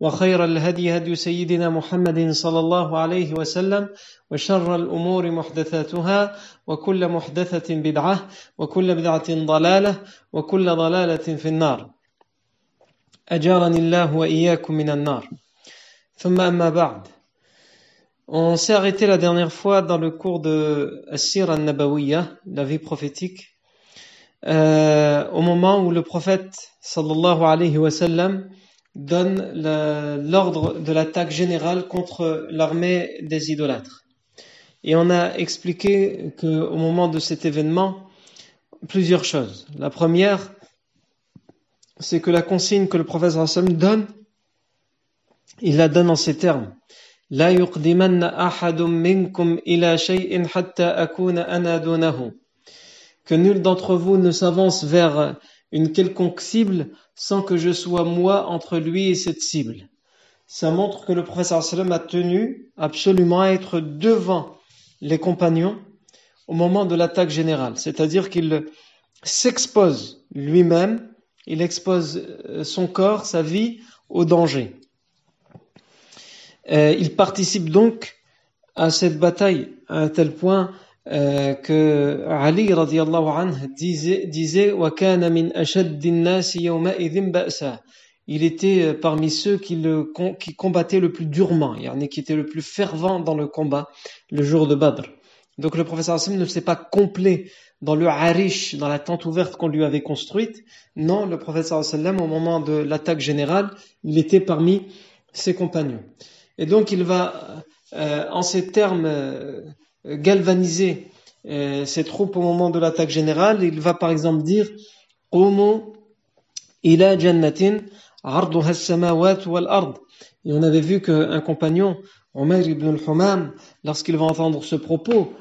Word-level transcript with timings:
وخير 0.00 0.44
الهدي 0.44 0.96
هدي 0.96 1.14
سيدنا 1.14 1.68
محمد 1.68 2.30
صلى 2.30 2.58
الله 2.58 2.98
عليه 2.98 3.34
وسلم 3.34 3.88
وشر 4.30 4.74
الأمور 4.74 5.30
محدثاتها 5.30 6.36
وكل 6.66 7.08
محدثة 7.08 7.74
بدعة 7.74 8.28
وكل 8.58 8.94
بدعة 8.94 9.28
ضلالة 9.34 9.94
وكل 10.32 10.76
ضلالة 10.76 11.36
في 11.36 11.48
النار. 11.48 11.90
أجارني 13.28 13.78
الله 13.78 14.16
وإياكم 14.16 14.74
من 14.74 14.90
النار. 14.90 15.28
ثم 16.16 16.40
أما 16.40 16.70
بعد 16.70 17.06
On 18.32 18.56
s'est 18.56 18.74
arrêté 18.74 19.08
la 19.08 19.18
dernière 19.18 19.52
fois 19.52 19.82
dans 19.82 19.98
le 19.98 20.12
cours 20.12 20.38
de 20.38 21.04
Assir 21.10 21.50
al-Nabawiya, 21.50 22.28
la 22.46 22.62
vie 22.62 22.78
prophétique, 22.78 23.56
euh, 24.46 25.28
au 25.32 25.42
moment 25.42 25.84
où 25.84 25.90
le 25.90 26.02
prophète 26.02 26.56
sallallahu 26.80 27.42
alayhi 27.42 27.76
wa 27.76 27.90
sallam 27.90 28.48
donne 28.94 29.52
l'ordre 29.54 30.78
de 30.78 30.92
l'attaque 30.92 31.30
générale 31.30 31.86
contre 31.86 32.46
l'armée 32.50 33.18
des 33.22 33.50
idolâtres. 33.50 34.04
Et 34.82 34.96
on 34.96 35.10
a 35.10 35.36
expliqué 35.36 36.32
qu'au 36.40 36.76
moment 36.76 37.08
de 37.08 37.18
cet 37.18 37.44
événement, 37.44 38.08
plusieurs 38.88 39.24
choses. 39.24 39.66
La 39.78 39.90
première, 39.90 40.52
c'est 41.98 42.20
que 42.20 42.30
la 42.30 42.42
consigne 42.42 42.88
que 42.88 42.96
le 42.96 43.04
prophète 43.04 43.34
Rassam 43.34 43.72
donne, 43.72 44.06
il 45.60 45.76
la 45.76 45.88
donne 45.88 46.10
en 46.10 46.16
ces 46.16 46.36
termes. 46.36 46.74
Ila 47.30 47.54
Que 53.24 53.34
nul 53.34 53.62
d'entre 53.62 53.94
vous 53.94 54.16
ne 54.16 54.30
s'avance 54.30 54.84
vers 54.84 55.36
une 55.72 55.92
quelconque 55.92 56.40
cible 56.40 56.88
sans 57.14 57.42
que 57.42 57.56
je 57.56 57.72
sois 57.72 58.04
moi 58.04 58.46
entre 58.46 58.78
lui 58.78 59.08
et 59.08 59.14
cette 59.14 59.42
cible. 59.42 59.88
Ça 60.46 60.70
montre 60.70 61.06
que 61.06 61.12
le 61.12 61.24
prophète 61.24 61.62
sallam 61.62 61.92
a 61.92 61.98
tenu 61.98 62.72
absolument 62.76 63.42
à 63.42 63.50
être 63.50 63.78
devant 63.80 64.56
les 65.00 65.18
compagnons 65.18 65.78
au 66.48 66.54
moment 66.54 66.84
de 66.84 66.96
l'attaque 66.96 67.30
générale. 67.30 67.76
C'est-à-dire 67.76 68.30
qu'il 68.30 68.66
s'expose 69.22 70.26
lui-même, 70.34 71.08
il 71.46 71.62
expose 71.62 72.26
son 72.64 72.86
corps, 72.86 73.26
sa 73.26 73.42
vie 73.42 73.80
au 74.08 74.24
danger. 74.24 74.80
Euh, 76.70 76.94
il 76.98 77.14
participe 77.16 77.70
donc 77.70 78.16
à 78.76 78.90
cette 78.90 79.18
bataille 79.18 79.72
à 79.88 80.00
un 80.00 80.08
tel 80.08 80.34
point 80.34 80.72
euh, 81.10 81.54
que 81.54 82.24
Ali 82.28 82.72
radiallahu 82.72 83.28
anhu 83.28 83.68
disait, 83.76 84.26
disait 84.26 84.72
il 88.26 88.44
était 88.44 88.94
parmi 88.94 89.30
ceux 89.30 89.56
qui, 89.58 89.76
le, 89.76 90.12
qui 90.38 90.54
combattaient 90.54 91.00
le 91.00 91.12
plus 91.12 91.26
durement, 91.26 91.74
qui 92.10 92.20
étaient 92.20 92.36
le 92.36 92.46
plus 92.46 92.62
fervent 92.62 93.18
dans 93.18 93.34
le 93.34 93.46
combat 93.48 93.88
le 94.30 94.42
jour 94.42 94.66
de 94.66 94.74
Badr. 94.74 95.02
Donc 95.58 95.76
le 95.76 95.84
professeur 95.84 96.14
Hassan 96.14 96.38
ne 96.38 96.44
s'est 96.46 96.60
pas 96.62 96.76
complet 96.76 97.50
dans 97.82 97.94
le 97.94 98.08
harish, 98.08 98.76
dans 98.76 98.88
la 98.88 98.98
tente 98.98 99.24
ouverte 99.24 99.56
qu'on 99.56 99.68
lui 99.68 99.84
avait 99.84 100.02
construite. 100.02 100.64
Non, 100.96 101.26
le 101.26 101.38
professeur 101.38 101.84
sallam, 101.84 102.20
au 102.20 102.26
moment 102.26 102.60
de 102.60 102.72
l'attaque 102.72 103.20
générale, 103.20 103.70
il 104.04 104.18
était 104.18 104.40
parmi 104.40 104.86
ses 105.32 105.54
compagnons. 105.54 106.02
Et 106.58 106.66
donc 106.66 106.92
il 106.92 107.04
va, 107.04 107.64
euh, 107.94 108.26
en 108.30 108.42
ces 108.42 108.70
termes, 108.70 109.06
euh, 109.06 109.62
galvaniser 110.04 111.08
euh, 111.46 111.86
ses 111.86 112.04
troupes 112.04 112.36
au 112.36 112.42
moment 112.42 112.70
de 112.70 112.78
l'attaque 112.78 113.10
générale. 113.10 113.62
Il 113.62 113.80
va 113.80 113.94
par 113.94 114.10
exemple 114.10 114.42
dire 114.42 114.68
ila 116.82 117.18
jannatin 117.18 117.78
Et 120.44 120.52
on 120.52 120.62
avait 120.62 120.80
vu 120.80 121.00
qu'un 121.00 121.40
compagnon, 121.40 121.96
Omar 122.34 122.60
ibn 122.60 122.88
al-Humam, 122.88 123.52
lorsqu'il 123.84 124.16
va 124.16 124.24
entendre 124.24 124.62
ce 124.62 124.76
propos, 124.76 125.32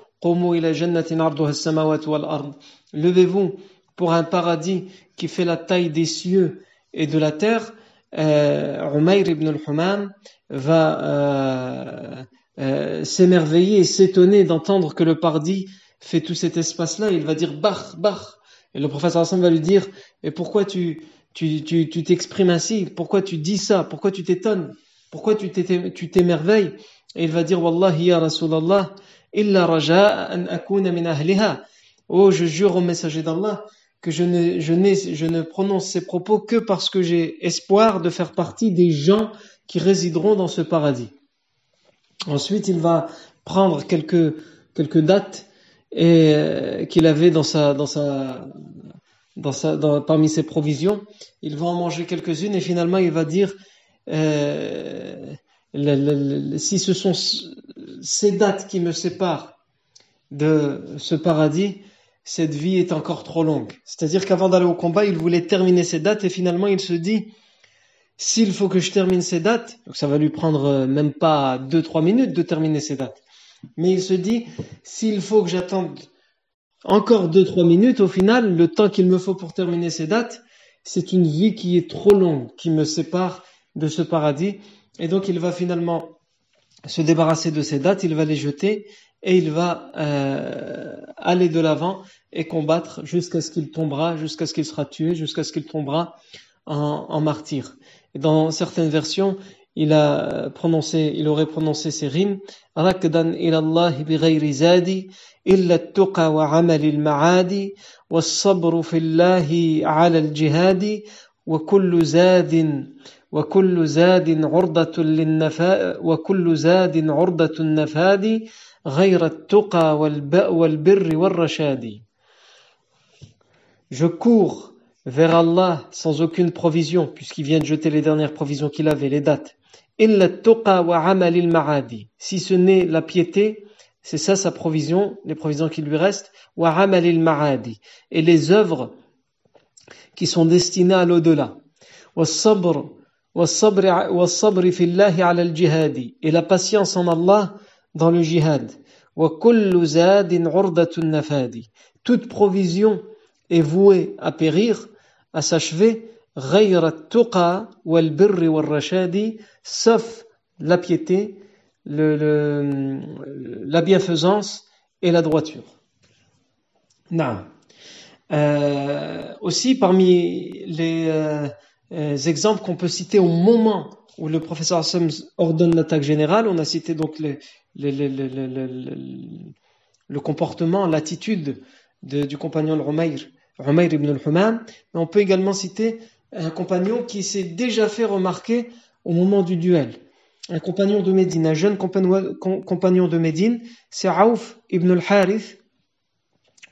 Levez-vous 2.94 3.54
pour 3.96 4.14
un 4.14 4.24
paradis 4.24 4.86
qui 5.16 5.28
fait 5.28 5.46
la 5.46 5.58
taille 5.58 5.90
des 5.90 6.06
cieux 6.06 6.64
et 6.94 7.08
de 7.08 7.18
la 7.18 7.32
terre. 7.32 7.74
Euh, 8.18 9.24
ibn 9.28 9.48
al-Humam 9.48 10.12
va 10.50 11.04
euh, 11.04 12.24
euh, 12.58 13.04
s'émerveiller 13.04 13.80
et 13.80 13.84
s'étonner 13.84 14.44
d'entendre 14.44 14.94
que 14.94 15.04
le 15.04 15.20
paradis 15.20 15.68
fait 16.00 16.22
tout 16.22 16.34
cet 16.34 16.58
espace-là. 16.58 17.12
Il 17.12 17.24
va 17.24 17.36
dire 17.36 17.54
Bach, 17.54 17.96
Bach. 17.98 18.40
Et 18.74 18.80
le 18.80 18.88
professeur 18.88 19.22
Hassan 19.22 19.42
va 19.42 19.50
lui 19.50 19.60
dire 19.60 19.88
Et 20.24 20.32
pourquoi 20.32 20.66
tu 20.66 21.02
tu 21.34 21.64
tu 21.64 22.04
t'exprimes 22.04 22.50
ainsi? 22.50 22.86
Pourquoi 22.86 23.22
tu 23.22 23.38
dis 23.38 23.58
ça? 23.58 23.84
Pourquoi 23.84 24.12
tu 24.12 24.24
t'étonnes? 24.24 24.74
Pourquoi 25.12 25.36
tu 25.36 25.50
t'émerveilles? 25.52 26.72
Et 27.16 27.24
il 27.24 27.32
va 27.32 27.44
dire 27.44 27.64
Wallahi 27.64 28.06
ya 28.06 28.20
Rasulallah, 28.20 28.96
illa 29.34 29.66
raja 29.66 30.30
an 30.32 30.46
akuna 30.48 30.92
min. 30.92 31.06
Oh, 32.08 32.32
je 32.32 32.46
jure 32.46 32.76
au 32.76 32.82
messager 32.82 33.24
d'Allah 33.24 33.66
que 34.02 34.12
je 34.12 34.24
ne, 34.24 34.60
je, 34.60 34.74
je 35.14 35.26
ne 35.26 35.42
prononce 35.42 35.88
ces 35.88 36.06
propos 36.06 36.40
que 36.40 36.56
parce 36.56 36.90
que 36.90 37.02
j'ai 37.02 37.46
espoir 37.46 38.02
de 38.02 38.10
faire 38.10 38.32
partie 38.32 38.72
des 38.72 38.92
gens 38.92 39.32
qui 39.68 39.80
résideront 39.80 40.36
dans 40.36 40.48
ce 40.48 40.62
paradis. 40.62 41.10
Ensuite, 42.28 42.68
il 42.68 42.80
va 42.80 43.08
prendre 43.46 43.86
quelques, 43.86 44.36
quelques 44.76 45.00
dates 45.00 45.48
et, 45.92 46.34
euh, 46.34 46.86
qu'il 46.86 47.08
avait 47.08 47.32
dans 47.32 47.44
sa, 47.44 47.74
dans 47.74 47.86
sa, 47.86 48.48
dans 49.38 49.52
sa, 49.52 49.78
dans, 49.78 50.02
parmi 50.02 50.30
ses 50.30 50.44
provisions. 50.44 51.02
Il 51.42 51.58
va 51.58 51.68
en 51.68 51.76
manger 51.76 52.06
quelques-unes 52.06 52.56
et 52.56 52.62
finalement 52.62 52.98
il 52.98 53.12
va 53.12 53.26
dire 53.26 53.54
euh, 54.10 55.34
si 56.58 56.80
ce 56.80 56.94
sont 56.94 57.14
ces 58.02 58.32
dates 58.32 58.68
qui 58.68 58.80
me 58.80 58.92
séparent 58.92 59.54
de 60.32 60.84
ce 60.98 61.16
paradis, 61.16 61.82
cette 62.24 62.54
vie 62.54 62.78
est 62.78 62.92
encore 62.92 63.24
trop 63.24 63.44
longue. 63.44 63.72
C'est-à-dire 63.86 64.26
qu'avant 64.26 64.50
d'aller 64.50 64.66
au 64.66 64.76
combat, 64.76 65.06
il 65.06 65.18
voulait 65.18 65.48
terminer 65.48 65.84
ces 65.84 66.00
dates 66.00 66.24
et 66.24 66.30
finalement 66.30 66.68
il 66.68 66.80
se 66.80 66.94
dit 66.94 67.34
s'il 68.22 68.52
faut 68.52 68.68
que 68.68 68.80
je 68.80 68.92
termine 68.92 69.22
ces 69.22 69.40
dates, 69.40 69.80
donc 69.88 69.96
ça 69.96 70.06
va 70.06 70.18
lui 70.18 70.30
prendre 70.30 70.66
euh, 70.66 70.88
même 70.88 71.14
pas 71.14 71.58
2-3 71.58 72.04
minutes 72.04 72.34
de 72.34 72.42
terminer 72.42 72.82
ces 72.82 72.98
dates. 72.98 73.24
Mais 73.78 73.92
il 73.94 74.02
se 74.02 74.14
dit, 74.14 74.46
s'il 74.84 75.22
faut 75.22 75.42
que 75.42 75.50
j'attende 75.50 75.98
encore 76.84 77.30
2-3 77.30 77.66
minutes, 77.66 78.02
au 78.02 78.10
final, 78.10 78.56
le 78.56 78.68
temps 78.68 78.90
qu'il 78.90 79.08
me 79.08 79.18
faut 79.18 79.36
pour 79.36 79.54
terminer 79.54 79.90
ces 79.90 80.06
dates, 80.06 80.42
c'est 80.84 81.14
une 81.14 81.26
vie 81.26 81.56
qui 81.56 81.78
est 81.78 81.90
trop 81.90 82.14
longue, 82.14 82.54
qui 82.58 82.70
me 82.70 82.84
sépare 82.84 83.44
de 83.76 83.88
ce 83.88 84.02
paradis. 84.02 84.58
Et 85.00 85.08
donc 85.08 85.30
il 85.30 85.40
va 85.40 85.54
finalement 85.54 86.10
se 86.86 87.02
débarrasser 87.02 87.52
de 87.52 87.62
ces 87.62 87.80
dates, 87.80 88.04
il 88.04 88.16
va 88.16 88.26
les 88.26 88.36
jeter 88.36 88.86
et 89.24 89.38
il 89.38 89.50
va 89.52 89.92
euh, 89.98 90.96
aller 91.16 91.48
de 91.48 91.60
l'avant 91.62 92.02
et 92.34 92.48
combattre 92.48 93.06
jusqu'à 93.06 93.40
ce 93.40 93.52
qu'il 93.52 93.72
tombera, 93.72 94.18
jusqu'à 94.18 94.46
ce 94.46 94.54
qu'il 94.54 94.66
sera 94.66 94.86
tué, 94.86 95.16
jusqu'à 95.16 95.44
ce 95.44 95.54
qu'il 95.54 95.66
tombera 95.66 96.16
en, 96.66 97.06
en 97.10 97.22
martyr. 97.22 97.78
Et 98.15 98.19
dans 98.19 98.51
certaines 98.51 98.89
versions, 98.89 99.37
il 99.77 99.93
a 99.93 100.51
prononcé, 100.55 101.13
il 101.17 101.27
aurait 101.29 101.47
prononcé 101.47 101.91
ces 101.91 102.09
rimes 102.09 102.39
ركدا 102.79 103.21
إلى 103.35 103.59
الله 103.59 104.03
بغير 104.03 104.51
زاد 104.51 105.07
إلا 105.47 105.75
التقى 105.75 106.33
وعمل 106.35 106.85
المعاد 106.85 107.71
والصبر 108.11 108.83
في 108.83 108.99
الله 108.99 109.81
على 109.85 110.19
الجهاد 110.19 111.03
وكل 111.47 112.05
زاد 112.05 112.55
وكل 113.33 113.87
زاد 113.87 114.45
عرضة 114.45 115.03
للنفاء 115.03 116.07
وكل 116.07 116.57
زاد 116.57 117.11
عرضة 117.11 117.55
النفاد 117.61 118.43
غير 118.87 119.27
التقى 119.27 119.99
والبر 120.59 121.17
والرشاد 121.17 121.85
Je 123.91 124.07
cours 124.07 124.73
vers 125.10 125.36
Allah 125.36 125.84
sans 125.90 126.22
aucune 126.22 126.52
provision, 126.52 127.08
puisqu'il 127.08 127.44
vient 127.44 127.60
de 127.60 127.66
jeter 127.66 127.90
les 127.90 128.02
dernières 128.02 128.34
provisions 128.34 128.70
qu'il 128.70 128.88
avait, 128.88 129.10
les 129.10 129.22
dates. 129.22 129.58
Si 129.98 130.08
ce 132.40 132.54
n'est 132.54 132.86
la 132.86 133.02
piété, 133.02 133.66
c'est 134.02 134.20
ça 134.20 134.36
sa 134.36 134.52
provision, 134.52 135.18
les 135.26 135.36
provisions 135.36 135.68
qui 135.68 135.82
lui 135.82 135.98
restent, 135.98 136.32
et 138.12 138.22
les 138.22 138.52
œuvres 138.52 138.94
qui 140.16 140.28
sont 140.28 140.46
destinées 140.46 140.94
à 140.94 141.06
l'au-delà. 141.06 141.58
Et 146.22 146.32
la 146.32 146.42
patience 146.44 146.98
en 146.98 147.08
Allah 147.08 147.56
dans 147.96 148.12
le 148.12 148.22
jihad. 148.22 148.72
Toute 152.04 152.28
provision 152.28 153.02
est 153.50 153.62
vouée 153.62 154.16
à 154.20 154.32
périr, 154.32 154.89
à 155.34 155.42
s'achever, 155.42 156.10
sauf 159.64 160.26
la 160.60 160.78
piété, 160.78 161.38
le, 161.86 162.16
le, 162.18 163.02
la 163.66 163.82
bienfaisance 163.82 164.66
et 165.02 165.12
la 165.12 165.22
droiture. 165.22 165.64
Non. 167.12 167.46
Euh, 168.32 169.34
aussi, 169.42 169.76
parmi 169.76 170.66
les 170.68 171.08
euh, 171.10 171.48
exemples 171.92 172.62
qu'on 172.62 172.76
peut 172.76 172.88
citer 172.88 173.20
au 173.20 173.28
moment 173.28 173.90
où 174.18 174.28
le 174.28 174.40
professeur 174.40 174.80
Hassan 174.80 175.10
ordonne 175.38 175.76
l'attaque 175.76 176.04
générale, 176.04 176.48
on 176.48 176.58
a 176.58 176.66
cité 176.66 176.94
donc 176.94 177.18
le, 177.20 177.40
comportement, 180.20 180.86
l'attitude 180.86 181.64
du 182.04 182.38
compagnon 182.38 182.84
Rumayr, 182.84 183.20
Rumayr 183.60 183.94
ibn 183.94 184.10
al-Humam, 184.10 184.64
mais 184.94 185.00
on 185.00 185.08
peut 185.08 185.20
également 185.20 185.54
citer 185.54 186.00
un 186.32 186.50
compagnon 186.50 187.04
qui 187.04 187.24
s'est 187.24 187.44
déjà 187.44 187.88
fait 187.88 188.06
remarquer 188.06 188.70
au 189.04 189.14
moment 189.14 189.44
du 189.44 189.58
duel. 189.58 189.96
Un 190.50 190.60
compagnon 190.60 191.02
de 191.02 191.12
Médine, 191.12 191.46
un 191.46 191.54
jeune 191.54 191.78
compagnon 191.78 193.08
de 193.08 193.18
Médine, 193.18 193.62
c'est 193.92 194.08
Aouf 194.08 194.58
ibn 194.72 194.90
al-Harith 194.92 195.60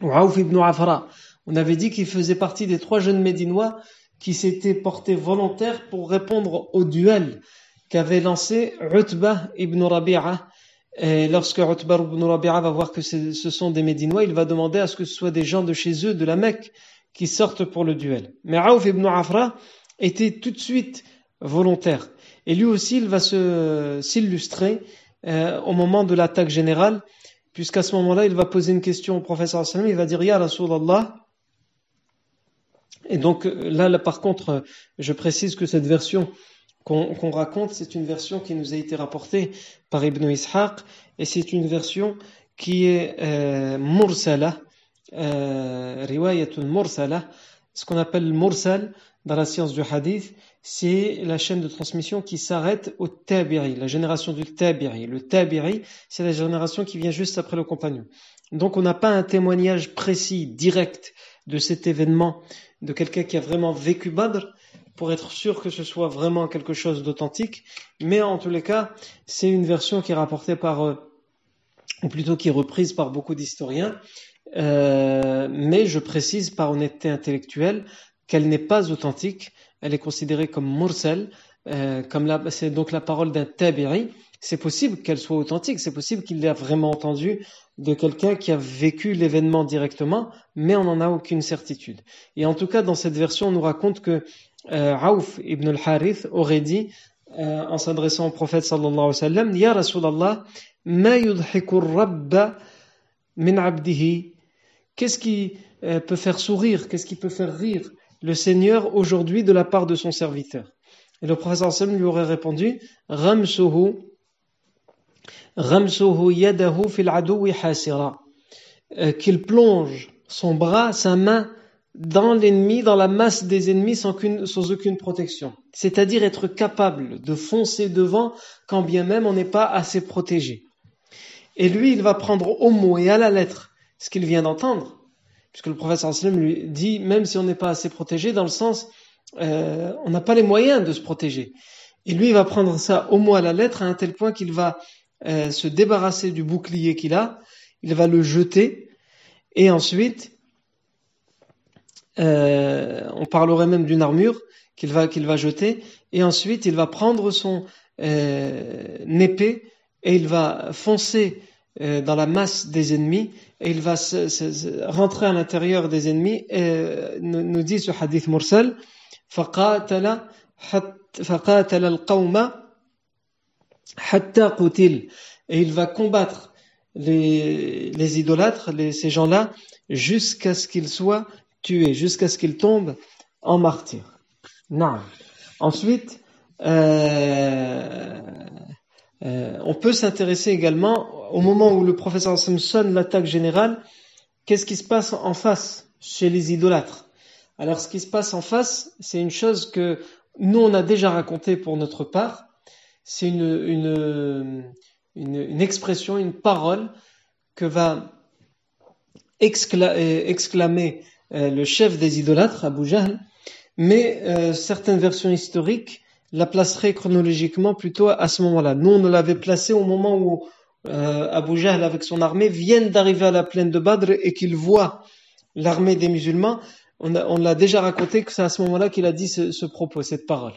ou 0.01 0.12
Aouf 0.12 0.38
ibn 0.38 0.57
Afra. 0.60 1.07
On 1.45 1.56
avait 1.56 1.75
dit 1.75 1.92
qu'il 1.92 2.07
faisait 2.07 2.36
partie 2.36 2.68
des 2.68 2.80
trois 2.80 3.00
jeunes 3.00 3.22
Médinois 3.22 3.80
qui 4.19 4.33
s'étaient 4.33 4.74
portés 4.74 5.16
volontaires 5.16 5.90
pour 5.90 6.10
répondre 6.10 6.69
au 6.74 6.83
duel 6.83 7.42
qu'avait 7.90 8.19
lancé 8.19 8.74
Utbah 8.81 9.50
ibn 9.57 9.83
Rabi'a. 9.83 10.48
Et 10.97 11.27
lorsque 11.27 11.59
Utbah 11.59 11.99
ibn 11.99 12.23
Rabi'a 12.23 12.59
va 12.59 12.71
voir 12.71 12.91
que 12.91 13.01
ce 13.01 13.49
sont 13.49 13.69
des 13.69 13.83
Médinois, 13.83 14.23
il 14.23 14.33
va 14.33 14.45
demander 14.45 14.79
à 14.79 14.88
ce 14.88 14.95
que 14.95 15.05
ce 15.05 15.13
soit 15.13 15.31
des 15.31 15.44
gens 15.44 15.63
de 15.63 15.73
chez 15.73 16.05
eux, 16.05 16.15
de 16.15 16.25
la 16.25 16.35
Mecque, 16.35 16.71
qui 17.13 17.27
sortent 17.27 17.65
pour 17.65 17.83
le 17.83 17.94
duel. 17.94 18.33
Mais 18.44 18.57
Aouf 18.57 18.85
ibn 18.85 19.05
Afra 19.05 19.55
était 19.99 20.39
tout 20.39 20.51
de 20.51 20.59
suite 20.59 21.03
volontaire. 21.39 22.09
Et 22.47 22.55
lui 22.55 22.65
aussi, 22.65 22.97
il 22.97 23.07
va 23.07 23.19
s'illustrer 23.19 24.81
euh, 25.27 25.59
au 25.61 25.73
moment 25.73 26.03
de 26.03 26.15
l'attaque 26.15 26.49
générale, 26.49 27.01
puisqu'à 27.53 27.83
ce 27.83 27.95
moment-là, 27.95 28.25
il 28.25 28.33
va 28.33 28.45
poser 28.45 28.71
une 28.71 28.81
question 28.81 29.17
au 29.17 29.21
professeur 29.21 29.63
il 29.75 29.95
va 29.95 30.05
dire 30.05 30.23
Ya 30.23 30.39
Rasulallah. 30.39 31.15
Et 33.09 33.17
donc 33.17 33.45
là, 33.45 33.88
là, 33.88 33.99
par 33.99 34.19
contre, 34.19 34.63
je 34.97 35.13
précise 35.13 35.55
que 35.55 35.65
cette 35.65 35.85
version 35.85 36.29
qu'on 36.88 37.31
raconte, 37.31 37.74
c'est 37.74 37.95
une 37.95 38.06
version 38.06 38.39
qui 38.39 38.56
nous 38.56 38.74
a 38.74 38.78
été 38.78 38.95
rapportée 38.95 39.51
par 39.89 40.06
Ibn 40.06 40.30
Ishaq, 40.30 40.80
et 41.19 41.25
c'est 41.25 41.51
une 41.51 41.68
version 41.68 42.16
qui 42.56 42.86
est 42.86 43.18
euh, 43.19 43.78
mursala, 43.78 44.62
euh, 45.12 46.06
riwayatul 46.07 46.66
mursala, 46.66 47.30
ce 47.74 47.84
qu'on 47.84 47.98
appelle 47.98 48.31
mursal 48.31 48.94
dans 49.25 49.36
la 49.36 49.44
science 49.44 49.74
du 49.74 49.81
hadith, 49.81 50.34
c'est 50.62 51.19
la 51.24 51.38
chaîne 51.38 51.60
de 51.60 51.68
transmission 51.68 52.22
qui 52.22 52.38
s'arrête 52.38 52.95
au 53.00 53.10
tabi'i, 53.10 53.75
la 53.75 53.88
génération 53.88 54.31
du 54.31 54.45
tabi'i. 54.45 55.07
Le 55.07 55.19
tabi'i, 55.19 55.81
c'est 56.07 56.24
la 56.24 56.31
génération 56.31 56.86
qui 56.86 56.98
vient 56.98 57.12
juste 57.12 57.38
après 57.38 57.57
le 57.57 57.66
compagnon. 57.66 58.06
Donc 58.54 58.78
on 58.78 58.81
n'a 58.81 58.94
pas 58.94 59.10
un 59.10 59.24
témoignage 59.24 59.94
précis, 59.94 60.48
direct 60.48 61.13
de 61.47 61.57
cet 61.57 61.88
événement, 61.88 62.41
de 62.81 62.94
quelqu'un 62.94 63.23
qui 63.23 63.38
a 63.38 63.39
vraiment 63.39 63.71
vécu 63.71 64.11
Badr, 64.11 64.47
pour 64.95 65.11
être 65.11 65.31
sûr 65.31 65.61
que 65.61 65.69
ce 65.69 65.83
soit 65.83 66.07
vraiment 66.07 66.47
quelque 66.47 66.73
chose 66.73 67.03
d'authentique. 67.03 67.63
Mais 68.01 68.21
en 68.21 68.38
tous 68.38 68.49
les 68.49 68.63
cas, 68.63 68.91
c'est 69.25 69.49
une 69.49 69.65
version 69.65 70.01
qui 70.01 70.11
est 70.11 70.15
rapportée 70.15 70.55
par, 70.55 70.83
euh, 70.83 70.95
ou 72.03 72.09
plutôt 72.09 72.35
qui 72.35 72.49
est 72.49 72.51
reprise 72.51 72.94
par 72.94 73.11
beaucoup 73.11 73.35
d'historiens. 73.35 73.95
Euh, 74.55 75.47
mais 75.51 75.85
je 75.85 75.99
précise 75.99 76.49
par 76.49 76.71
honnêteté 76.71 77.09
intellectuelle 77.09 77.85
qu'elle 78.27 78.47
n'est 78.49 78.57
pas 78.57 78.91
authentique, 78.91 79.51
elle 79.81 79.94
est 79.94 79.99
considérée 79.99 80.47
comme 80.47 80.67
mursal, 80.67 81.29
euh, 81.67 82.01
comme 82.01 82.49
c'est 82.49 82.69
donc 82.71 82.91
la 82.91 83.01
parole 83.01 83.31
d'un 83.31 83.45
tabi'i. 83.45 84.09
C'est 84.39 84.57
possible 84.57 84.98
qu'elle 84.98 85.18
soit 85.18 85.38
authentique, 85.38 85.80
c'est 85.80 85.94
possible 85.94 86.24
qu'il 86.24 86.39
l'ait 86.39 86.54
vraiment 86.54 86.92
entendu 86.92 87.45
de 87.78 87.94
quelqu'un 87.94 88.36
qui 88.36 88.51
a 88.51 88.57
vécu 88.57 89.13
l'événement 89.13 89.63
directement, 89.63 90.30
mais 90.56 90.75
on 90.75 90.84
n'en 90.84 91.01
a 91.01 91.10
aucune 91.10 91.42
certitude. 91.42 92.01
Et 92.36 92.45
en 92.45 92.54
tout 92.54 92.68
cas, 92.68 92.81
dans 92.81 92.95
cette 92.95 93.16
version, 93.16 93.48
on 93.48 93.51
nous 93.51 93.62
raconte 93.62 94.01
que 94.01 94.24
euh, 94.72 94.95
Aouf 94.95 95.39
ibn 95.44 95.68
al-Harith 95.69 96.28
aurait 96.31 96.62
dit, 96.62 96.89
euh, 97.38 97.66
en 97.68 97.78
s'adressant 97.78 98.28
au 98.28 98.31
prophète 98.31 98.63
sallallahu 98.63 98.94
alayhi 98.94 99.07
wa 99.07 99.13
sallam, 99.13 99.56
Ya 99.56 99.74
Rasulallah, 99.74 100.44
ma 100.86 101.18
yudhikur 101.18 101.83
rabba 101.94 102.57
min 103.36 103.57
abdihi. 103.57 104.33
Qu'est-ce 104.95 105.19
qui 105.19 105.54
euh, 105.83 106.00
peut 106.00 106.16
faire 106.16 106.40
sourire, 106.40 106.88
qu'est-ce 106.88 107.06
qui 107.06 107.16
peut 107.16 107.30
faire 107.30 107.56
rire 107.56 107.92
le 108.22 108.33
Seigneur 108.33 108.95
aujourd'hui 108.95 109.44
de 109.44 109.51
la 109.51 109.63
part 109.63 109.86
de 109.86 109.95
son 109.95 110.12
serviteur? 110.12 110.71
Et 111.21 111.28
le 111.28 111.35
professeur 111.35 111.73
Sam 111.73 111.95
lui 111.95 112.04
aurait 112.04 112.23
répondu 112.23 112.80
Ramsuhu 113.09 113.94
Ramsuhu 115.17 115.17
yadahu 115.17 115.17
fil 115.17 115.17
hasira 115.17 115.17
euh, 115.17 115.17
qu'il 119.19 119.42
plonge 119.42 120.10
son 120.28 120.56
bras, 120.56 120.94
sa 120.94 121.16
main 121.16 121.50
dans 121.96 122.34
l'ennemi, 122.34 122.84
dans 122.84 122.96
la 122.96 123.07
masse 123.07 123.46
des 123.46 123.72
ennemis 123.72 123.96
sans, 123.96 124.16
sans 124.46 124.72
aucune 124.72 124.98
protection. 124.98 125.54
C'est-à-dire 125.74 126.24
être 126.24 126.48
capable 126.48 127.19
de 127.22 127.36
foncer 127.36 127.90
devant 127.90 128.34
quand 128.68 128.84
bien 128.84 129.04
même 129.04 129.26
on 129.26 129.34
n'est 129.34 129.46
pas 129.46 129.66
assez 129.66 130.02
protégé. 130.02 130.64
Et 131.56 131.69
lui, 131.69 131.92
il 131.92 132.04
va 132.04 132.14
prendre 132.14 132.62
au 132.62 132.69
mot 132.69 132.98
et 132.98 133.10
à 133.10 133.18
la 133.18 133.31
lettre 133.31 133.72
ce 133.98 134.10
qu'il 134.12 134.26
vient 134.26 134.44
d'entendre 134.44 134.98
puisque 135.57 135.68
le 135.68 135.76
professeur 135.76 136.14
sallam 136.14 136.40
lui 136.40 136.66
dit, 136.68 137.00
même 137.00 137.26
si 137.26 137.36
on 137.40 137.44
n'est 137.44 137.56
pas 137.56 137.69
assez 137.69 137.90
protégé, 137.90 138.31
dans 138.31 138.44
le 138.44 138.48
sens, 138.48 138.90
euh, 139.42 139.92
on 140.06 140.12
n'a 140.12 140.22
pas 140.22 140.36
les 140.36 140.44
moyens 140.44 140.86
de 140.86 140.94
se 140.94 141.02
protéger. 141.02 141.52
Et 142.06 142.14
lui, 142.14 142.28
il 142.28 142.34
va 142.34 142.46
prendre 142.46 142.78
ça 142.78 143.07
au 143.12 143.18
mot 143.18 143.34
à 143.34 143.42
la 143.42 143.54
lettre, 143.54 143.81
à 143.81 143.86
un 143.86 143.96
tel 143.96 144.14
point 144.14 144.31
qu'il 144.31 144.54
va 144.54 144.78
euh, 145.27 145.51
se 145.51 145.69
débarrasser 145.69 146.31
du 146.31 146.43
bouclier 146.43 146.96
qu'il 146.96 147.15
a, 147.15 147.41
il 147.82 147.94
va 147.94 148.06
le 148.06 148.22
jeter, 148.22 148.89
et 149.55 149.70
ensuite, 149.70 150.32
euh, 152.19 153.08
on 153.15 153.27
parlerait 153.27 153.67
même 153.67 153.84
d'une 153.84 154.03
armure 154.03 154.41
qu'il 154.77 154.93
va, 154.93 155.08
qu'il 155.08 155.27
va 155.27 155.36
jeter, 155.36 155.82
et 156.12 156.22
ensuite, 156.22 156.67
il 156.67 156.74
va 156.74 156.86
prendre 156.86 157.31
son 157.31 157.67
épée, 157.98 159.62
et 160.03 160.17
il 160.17 160.27
va 160.27 160.70
foncer 160.72 161.41
dans 161.79 162.17
la 162.17 162.27
masse 162.27 162.67
des 162.67 162.94
ennemis, 162.94 163.31
et 163.60 163.70
il 163.70 163.81
va 163.81 163.96
se, 163.96 164.29
se, 164.29 164.84
rentrer 164.91 165.27
à 165.27 165.32
l'intérieur 165.32 165.89
des 165.89 166.08
ennemis 166.08 166.44
et 166.51 166.84
nous, 167.20 167.43
nous 167.43 167.62
dit 167.62 167.79
ce 167.79 167.93
hadith 167.93 168.27
mursal 168.27 168.77
فقاتل 169.32 170.19
فقاتل 171.12 171.84
القوم 171.84 172.51
Hatta 174.11 174.51
Qutil. 174.51 175.09
Et 175.49 175.61
il 175.61 175.71
va 175.71 175.85
combattre 175.85 176.53
les, 176.95 178.19
idolâtres, 178.19 178.71
ces 178.91 179.09
gens-là, 179.09 179.53
jusqu'à 179.89 180.53
ce 180.53 180.67
qu'ils 180.67 180.89
soient 180.89 181.27
tués, 181.61 181.94
jusqu'à 181.94 182.27
ce 182.27 182.37
qu'ils 182.37 182.57
tombent 182.57 182.95
en 183.41 183.57
martyrs. 183.57 184.19
Non. 184.69 184.97
Ensuite, 185.59 186.19
euh, 186.61 188.19
euh, 189.23 189.57
on 189.63 189.73
peut 189.73 189.94
s'intéresser 189.94 190.51
également 190.51 191.31
au 191.31 191.41
moment 191.41 191.71
où 191.73 191.83
le 191.83 191.95
professeur 191.95 192.37
Samson 192.37 192.91
l'attaque 192.91 193.25
générale, 193.25 193.81
qu'est-ce 194.45 194.65
qui 194.65 194.75
se 194.75 194.83
passe 194.83 195.13
en 195.13 195.33
face 195.33 195.89
chez 195.99 196.29
les 196.29 196.53
idolâtres? 196.53 197.09
Alors 197.57 197.79
ce 197.79 197.87
qui 197.87 197.99
se 197.99 198.07
passe 198.07 198.33
en 198.33 198.41
face, 198.41 198.91
c'est 198.99 199.19
une 199.19 199.31
chose 199.31 199.71
que 199.71 199.99
nous 200.39 200.59
on 200.59 200.73
a 200.73 200.83
déjà 200.83 201.09
raconté 201.09 201.57
pour 201.57 201.77
notre 201.77 202.03
part, 202.03 202.46
c'est 203.09 203.30
une, 203.30 204.73
expression, 205.61 206.18
une 206.18 206.33
parole 206.33 206.90
que 207.56 207.64
va 207.64 208.11
exclamer 209.40 211.04
euh, 211.33 211.49
le 211.49 211.64
chef 211.64 211.97
des 211.97 212.19
idolâtres, 212.19 212.66
Abu 212.66 212.85
Jahl, 212.85 213.21
mais 213.78 214.21
euh, 214.23 214.52
certaines 214.52 214.99
versions 214.99 215.31
historiques 215.31 216.02
la 216.33 216.45
placeraient 216.45 216.94
chronologiquement 216.94 217.73
plutôt 217.73 218.09
à 218.09 218.28
ce 218.28 218.42
moment-là. 218.42 218.76
Nous, 218.76 218.90
on 218.92 219.04
l'avait 219.04 219.35
placé 219.35 219.71
au 219.71 219.85
moment 219.85 220.18
où 220.18 220.45
euh, 220.90 221.30
Abu 221.31 221.57
Jahl 221.57 221.85
avec 221.85 222.04
son 222.04 222.21
armée 222.21 222.49
viennent 222.49 222.90
d'arriver 222.90 223.28
à 223.28 223.31
la 223.31 223.44
plaine 223.44 223.71
de 223.71 223.80
Badr 223.80 224.11
et 224.21 224.33
qu'il 224.33 224.57
voit 224.57 225.06
l'armée 225.56 225.95
des 225.95 226.09
musulmans. 226.09 226.59
On, 226.99 227.37
l'a 227.37 227.54
déjà 227.54 227.81
raconté 227.81 228.23
que 228.23 228.31
c'est 228.31 228.42
à 228.42 228.49
ce 228.49 228.63
moment-là 228.63 228.89
qu'il 228.89 229.06
a 229.06 229.11
dit 229.11 229.27
ce, 229.27 229.66
propos, 229.68 230.01
cette 230.01 230.25
parole. 230.25 230.54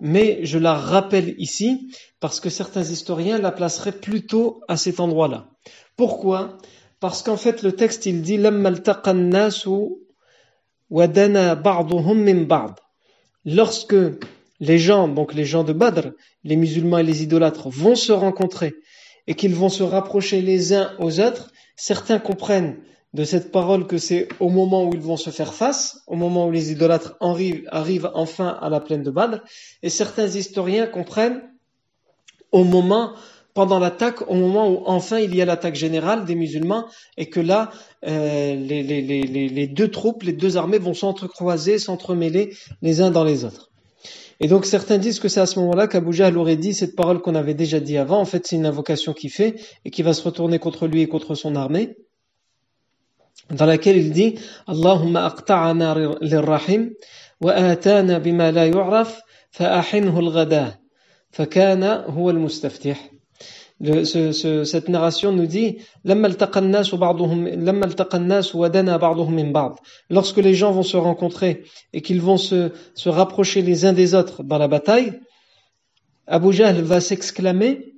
Mais 0.00 0.40
je 0.42 0.58
la 0.58 0.72
rappelle 0.74 1.34
ici 1.36 1.92
parce 2.18 2.40
que 2.40 2.48
certains 2.48 2.82
historiens 2.82 3.38
la 3.38 3.52
placeraient 3.52 3.92
plutôt 3.92 4.62
à 4.68 4.78
cet 4.78 5.00
endroit-là. 5.00 5.48
Pourquoi? 5.96 6.56
Parce 6.98 7.22
qu'en 7.22 7.36
fait, 7.36 7.62
le 7.62 7.72
texte, 7.72 8.06
il 8.06 8.22
dit 8.22 8.38
Lorsque 13.44 13.96
les 14.60 14.78
gens, 14.78 15.08
donc 15.08 15.34
les 15.34 15.44
gens 15.44 15.64
de 15.64 15.72
Badr, 15.74 16.08
les 16.44 16.56
musulmans 16.56 16.98
et 16.98 17.02
les 17.02 17.22
idolâtres, 17.22 17.68
vont 17.68 17.96
se 17.96 18.12
rencontrer 18.12 18.74
et 19.26 19.34
qu'ils 19.34 19.54
vont 19.54 19.68
se 19.68 19.82
rapprocher 19.82 20.40
les 20.40 20.72
uns 20.72 20.92
aux 20.98 21.20
autres, 21.20 21.52
certains 21.76 22.18
comprennent 22.18 22.78
de 23.14 23.24
cette 23.24 23.52
parole 23.52 23.86
que 23.86 23.98
c'est 23.98 24.28
au 24.40 24.48
moment 24.48 24.84
où 24.84 24.94
ils 24.94 25.00
vont 25.00 25.18
se 25.18 25.30
faire 25.30 25.52
face, 25.52 26.00
au 26.06 26.16
moment 26.16 26.46
où 26.46 26.50
les 26.50 26.72
idolâtres 26.72 27.16
arrivent, 27.20 28.10
enfin 28.14 28.56
à 28.60 28.70
la 28.70 28.80
plaine 28.80 29.02
de 29.02 29.10
Badr, 29.10 29.38
et 29.82 29.90
certains 29.90 30.28
historiens 30.28 30.86
comprennent 30.86 31.42
au 32.52 32.64
moment, 32.64 33.12
pendant 33.54 33.78
l'attaque, 33.78 34.30
au 34.30 34.34
moment 34.34 34.70
où 34.70 34.82
enfin 34.86 35.18
il 35.18 35.34
y 35.34 35.42
a 35.42 35.44
l'attaque 35.44 35.74
générale 35.74 36.24
des 36.24 36.34
musulmans, 36.34 36.86
et 37.18 37.28
que 37.28 37.40
là, 37.40 37.70
euh, 38.06 38.54
les, 38.54 38.82
les, 38.82 39.66
deux 39.66 39.90
troupes, 39.90 40.22
les 40.22 40.32
deux 40.32 40.56
armées 40.56 40.78
vont 40.78 40.94
s'entrecroiser, 40.94 41.78
s'entremêler 41.78 42.54
les 42.80 43.02
uns 43.02 43.10
dans 43.10 43.24
les 43.24 43.44
autres. 43.44 43.70
Et 44.40 44.48
donc 44.48 44.64
certains 44.64 44.98
disent 44.98 45.20
que 45.20 45.28
c'est 45.28 45.40
à 45.40 45.46
ce 45.46 45.60
moment-là 45.60 45.86
qu'Abu 45.86 46.14
Jahl 46.14 46.36
aurait 46.38 46.56
dit 46.56 46.72
cette 46.72 46.96
parole 46.96 47.20
qu'on 47.20 47.34
avait 47.34 47.54
déjà 47.54 47.78
dit 47.78 47.96
avant. 47.98 48.18
En 48.18 48.24
fait, 48.24 48.46
c'est 48.46 48.56
une 48.56 48.66
invocation 48.66 49.12
qu'il 49.12 49.30
fait 49.30 49.54
et 49.84 49.90
qui 49.90 50.02
va 50.02 50.14
se 50.14 50.22
retourner 50.22 50.58
contre 50.58 50.88
lui 50.88 51.02
et 51.02 51.06
contre 51.06 51.34
son 51.34 51.54
armée 51.54 51.96
dans 53.52 53.66
laquelle 53.66 53.96
il 53.96 54.12
dit 54.12 54.38
Allahumma 54.66 55.26
aqta'ana 55.26 56.16
lirrahim 56.20 56.90
wa 57.40 57.52
atana 57.52 58.18
bima 58.20 58.50
la 58.50 58.66
yu'raf 58.66 59.22
fa'ahinhu 59.52 60.18
al-ghada 60.18 60.78
fakana 61.30 62.04
huwa 62.08 62.32
al-mustaftih. 62.32 62.96
Cette 63.82 64.88
narration 64.88 65.32
nous 65.32 65.46
dit 65.46 65.78
Lorsque 70.10 70.36
les 70.36 70.54
gens 70.54 70.70
vont 70.70 70.82
se 70.84 70.96
rencontrer 70.96 71.64
et 71.92 72.00
qu'ils 72.00 72.22
vont 72.22 72.36
se, 72.36 72.70
se 72.94 73.08
rapprocher 73.08 73.60
les 73.62 73.84
uns 73.84 73.92
des 73.92 74.14
autres 74.14 74.44
dans 74.44 74.58
la 74.58 74.68
bataille, 74.68 75.20
Abu 76.28 76.52
Jahl 76.52 76.80
va 76.82 77.00
s'exclamer 77.00 77.92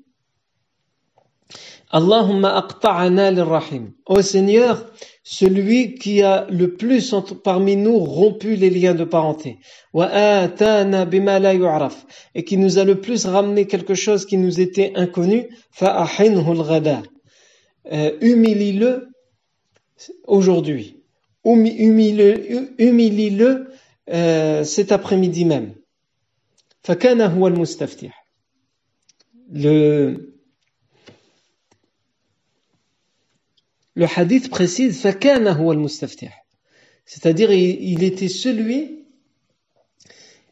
Allahumma 1.91 2.57
aqta'ana 2.57 3.31
lirrahim. 3.31 3.93
Ô 4.07 4.23
Seigneur, 4.23 4.87
celui 5.25 5.95
qui 5.95 6.23
a 6.23 6.47
le 6.51 6.75
plus 6.75 7.15
parmi 7.43 7.77
nous 7.77 7.99
rompu 7.99 8.57
les 8.57 8.69
liens 8.69 8.95
de 8.95 9.05
parenté, 9.05 9.59
et 12.35 12.45
qui 12.45 12.59
nous 12.59 12.79
a 12.79 12.85
le 12.85 13.01
plus 13.01 13.25
ramené 13.25 13.67
quelque 13.67 13.95
chose 13.95 14.27
qui 14.27 14.37
nous 14.37 14.61
était 14.61 14.93
inconnu, 14.95 15.49
euh, 17.93 18.17
humilie-le 18.21 19.09
aujourd'hui, 20.27 21.03
humilie-le 21.47 23.67
euh, 24.11 24.65
cet 24.65 24.93
après-midi 24.93 25.47
même. 25.47 25.75
Le 29.51 30.34
le 33.95 34.07
hadith 34.17 34.51
précise 34.51 35.01
c'est-à-dire 37.07 37.53
il, 37.53 38.03
était 38.03 38.29
celui 38.29 39.05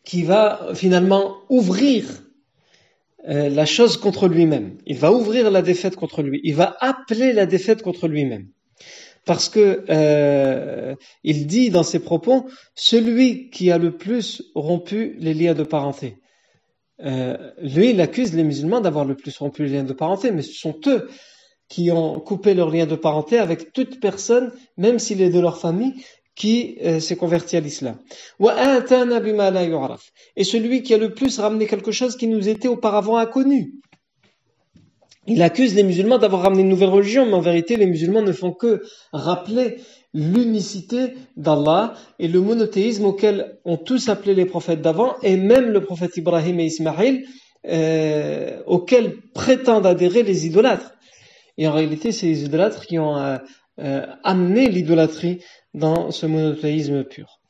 qui 0.04 0.22
va 0.22 0.70
finalement 0.74 1.36
ouvrir 1.48 2.04
euh, 3.28 3.48
la 3.48 3.66
chose 3.66 3.96
contre 3.96 4.28
lui-même. 4.28 4.78
Il 4.86 4.98
va 4.98 5.12
ouvrir 5.12 5.50
la 5.50 5.62
défaite 5.62 5.96
contre 5.96 6.22
lui. 6.22 6.40
Il 6.44 6.54
va 6.54 6.76
appeler 6.80 7.32
la 7.32 7.46
défaite 7.46 7.82
contre 7.82 8.08
lui-même. 8.08 8.48
Parce 9.24 9.48
que 9.48 9.84
euh, 9.88 10.96
il 11.22 11.46
dit 11.46 11.70
dans 11.70 11.84
ses 11.84 12.00
propos, 12.00 12.48
celui 12.74 13.50
qui 13.50 13.70
a 13.70 13.78
le 13.78 13.96
plus 13.96 14.42
rompu 14.54 15.16
les 15.20 15.34
liens 15.34 15.54
de 15.54 15.62
parenté. 15.62 16.18
Euh, 17.04 17.52
lui, 17.60 17.90
il 17.90 18.00
accuse 18.00 18.34
les 18.34 18.44
musulmans 18.44 18.80
d'avoir 18.80 19.04
le 19.04 19.14
plus 19.14 19.36
rompu 19.38 19.64
les 19.64 19.70
liens 19.74 19.84
de 19.84 19.92
parenté, 19.92 20.32
mais 20.32 20.42
ce 20.42 20.54
sont 20.54 20.78
eux 20.86 21.08
qui 21.72 21.90
ont 21.90 22.20
coupé 22.20 22.52
leur 22.52 22.68
lien 22.68 22.84
de 22.84 22.96
parenté 22.96 23.38
avec 23.38 23.72
toute 23.72 23.98
personne, 23.98 24.52
même 24.76 24.98
s'il 24.98 25.22
est 25.22 25.30
de 25.30 25.40
leur 25.40 25.56
famille, 25.56 25.94
qui 26.34 26.76
euh, 26.84 27.00
s'est 27.00 27.16
converti 27.16 27.56
à 27.56 27.60
l'islam. 27.60 27.96
Et 30.36 30.44
celui 30.44 30.82
qui 30.82 30.92
a 30.92 30.98
le 30.98 31.14
plus 31.14 31.38
ramené 31.38 31.66
quelque 31.66 31.90
chose 31.90 32.18
qui 32.18 32.26
nous 32.26 32.46
était 32.46 32.68
auparavant 32.68 33.16
inconnu. 33.16 33.72
Il 35.26 35.40
accuse 35.40 35.74
les 35.74 35.82
musulmans 35.82 36.18
d'avoir 36.18 36.42
ramené 36.42 36.60
une 36.60 36.68
nouvelle 36.68 36.90
religion, 36.90 37.24
mais 37.24 37.32
en 37.32 37.40
vérité, 37.40 37.76
les 37.76 37.86
musulmans 37.86 38.20
ne 38.20 38.32
font 38.32 38.52
que 38.52 38.82
rappeler 39.14 39.78
l'unicité 40.12 41.14
d'Allah 41.38 41.94
et 42.18 42.28
le 42.28 42.42
monothéisme 42.42 43.06
auquel 43.06 43.58
ont 43.64 43.78
tous 43.78 44.10
appelé 44.10 44.34
les 44.34 44.44
prophètes 44.44 44.82
d'avant, 44.82 45.14
et 45.22 45.38
même 45.38 45.70
le 45.70 45.82
prophète 45.82 46.18
Ibrahim 46.18 46.60
et 46.60 46.66
Ismaël, 46.66 47.24
euh, 47.66 48.60
auquel 48.66 49.22
prétendent 49.32 49.86
adhérer 49.86 50.22
les 50.22 50.46
idolâtres. 50.46 50.92
Et 51.58 51.66
en 51.66 51.72
réalité, 51.72 52.12
c'est 52.12 52.26
les 52.26 52.44
idolâtres 52.44 52.86
qui 52.86 52.98
ont 52.98 53.16
euh, 53.16 53.38
euh, 53.80 54.06
amené 54.24 54.68
l'idolâtrie 54.68 55.42
dans 55.74 56.10
ce 56.10 56.26
monothéisme 56.26 57.04
pur. 57.04 57.40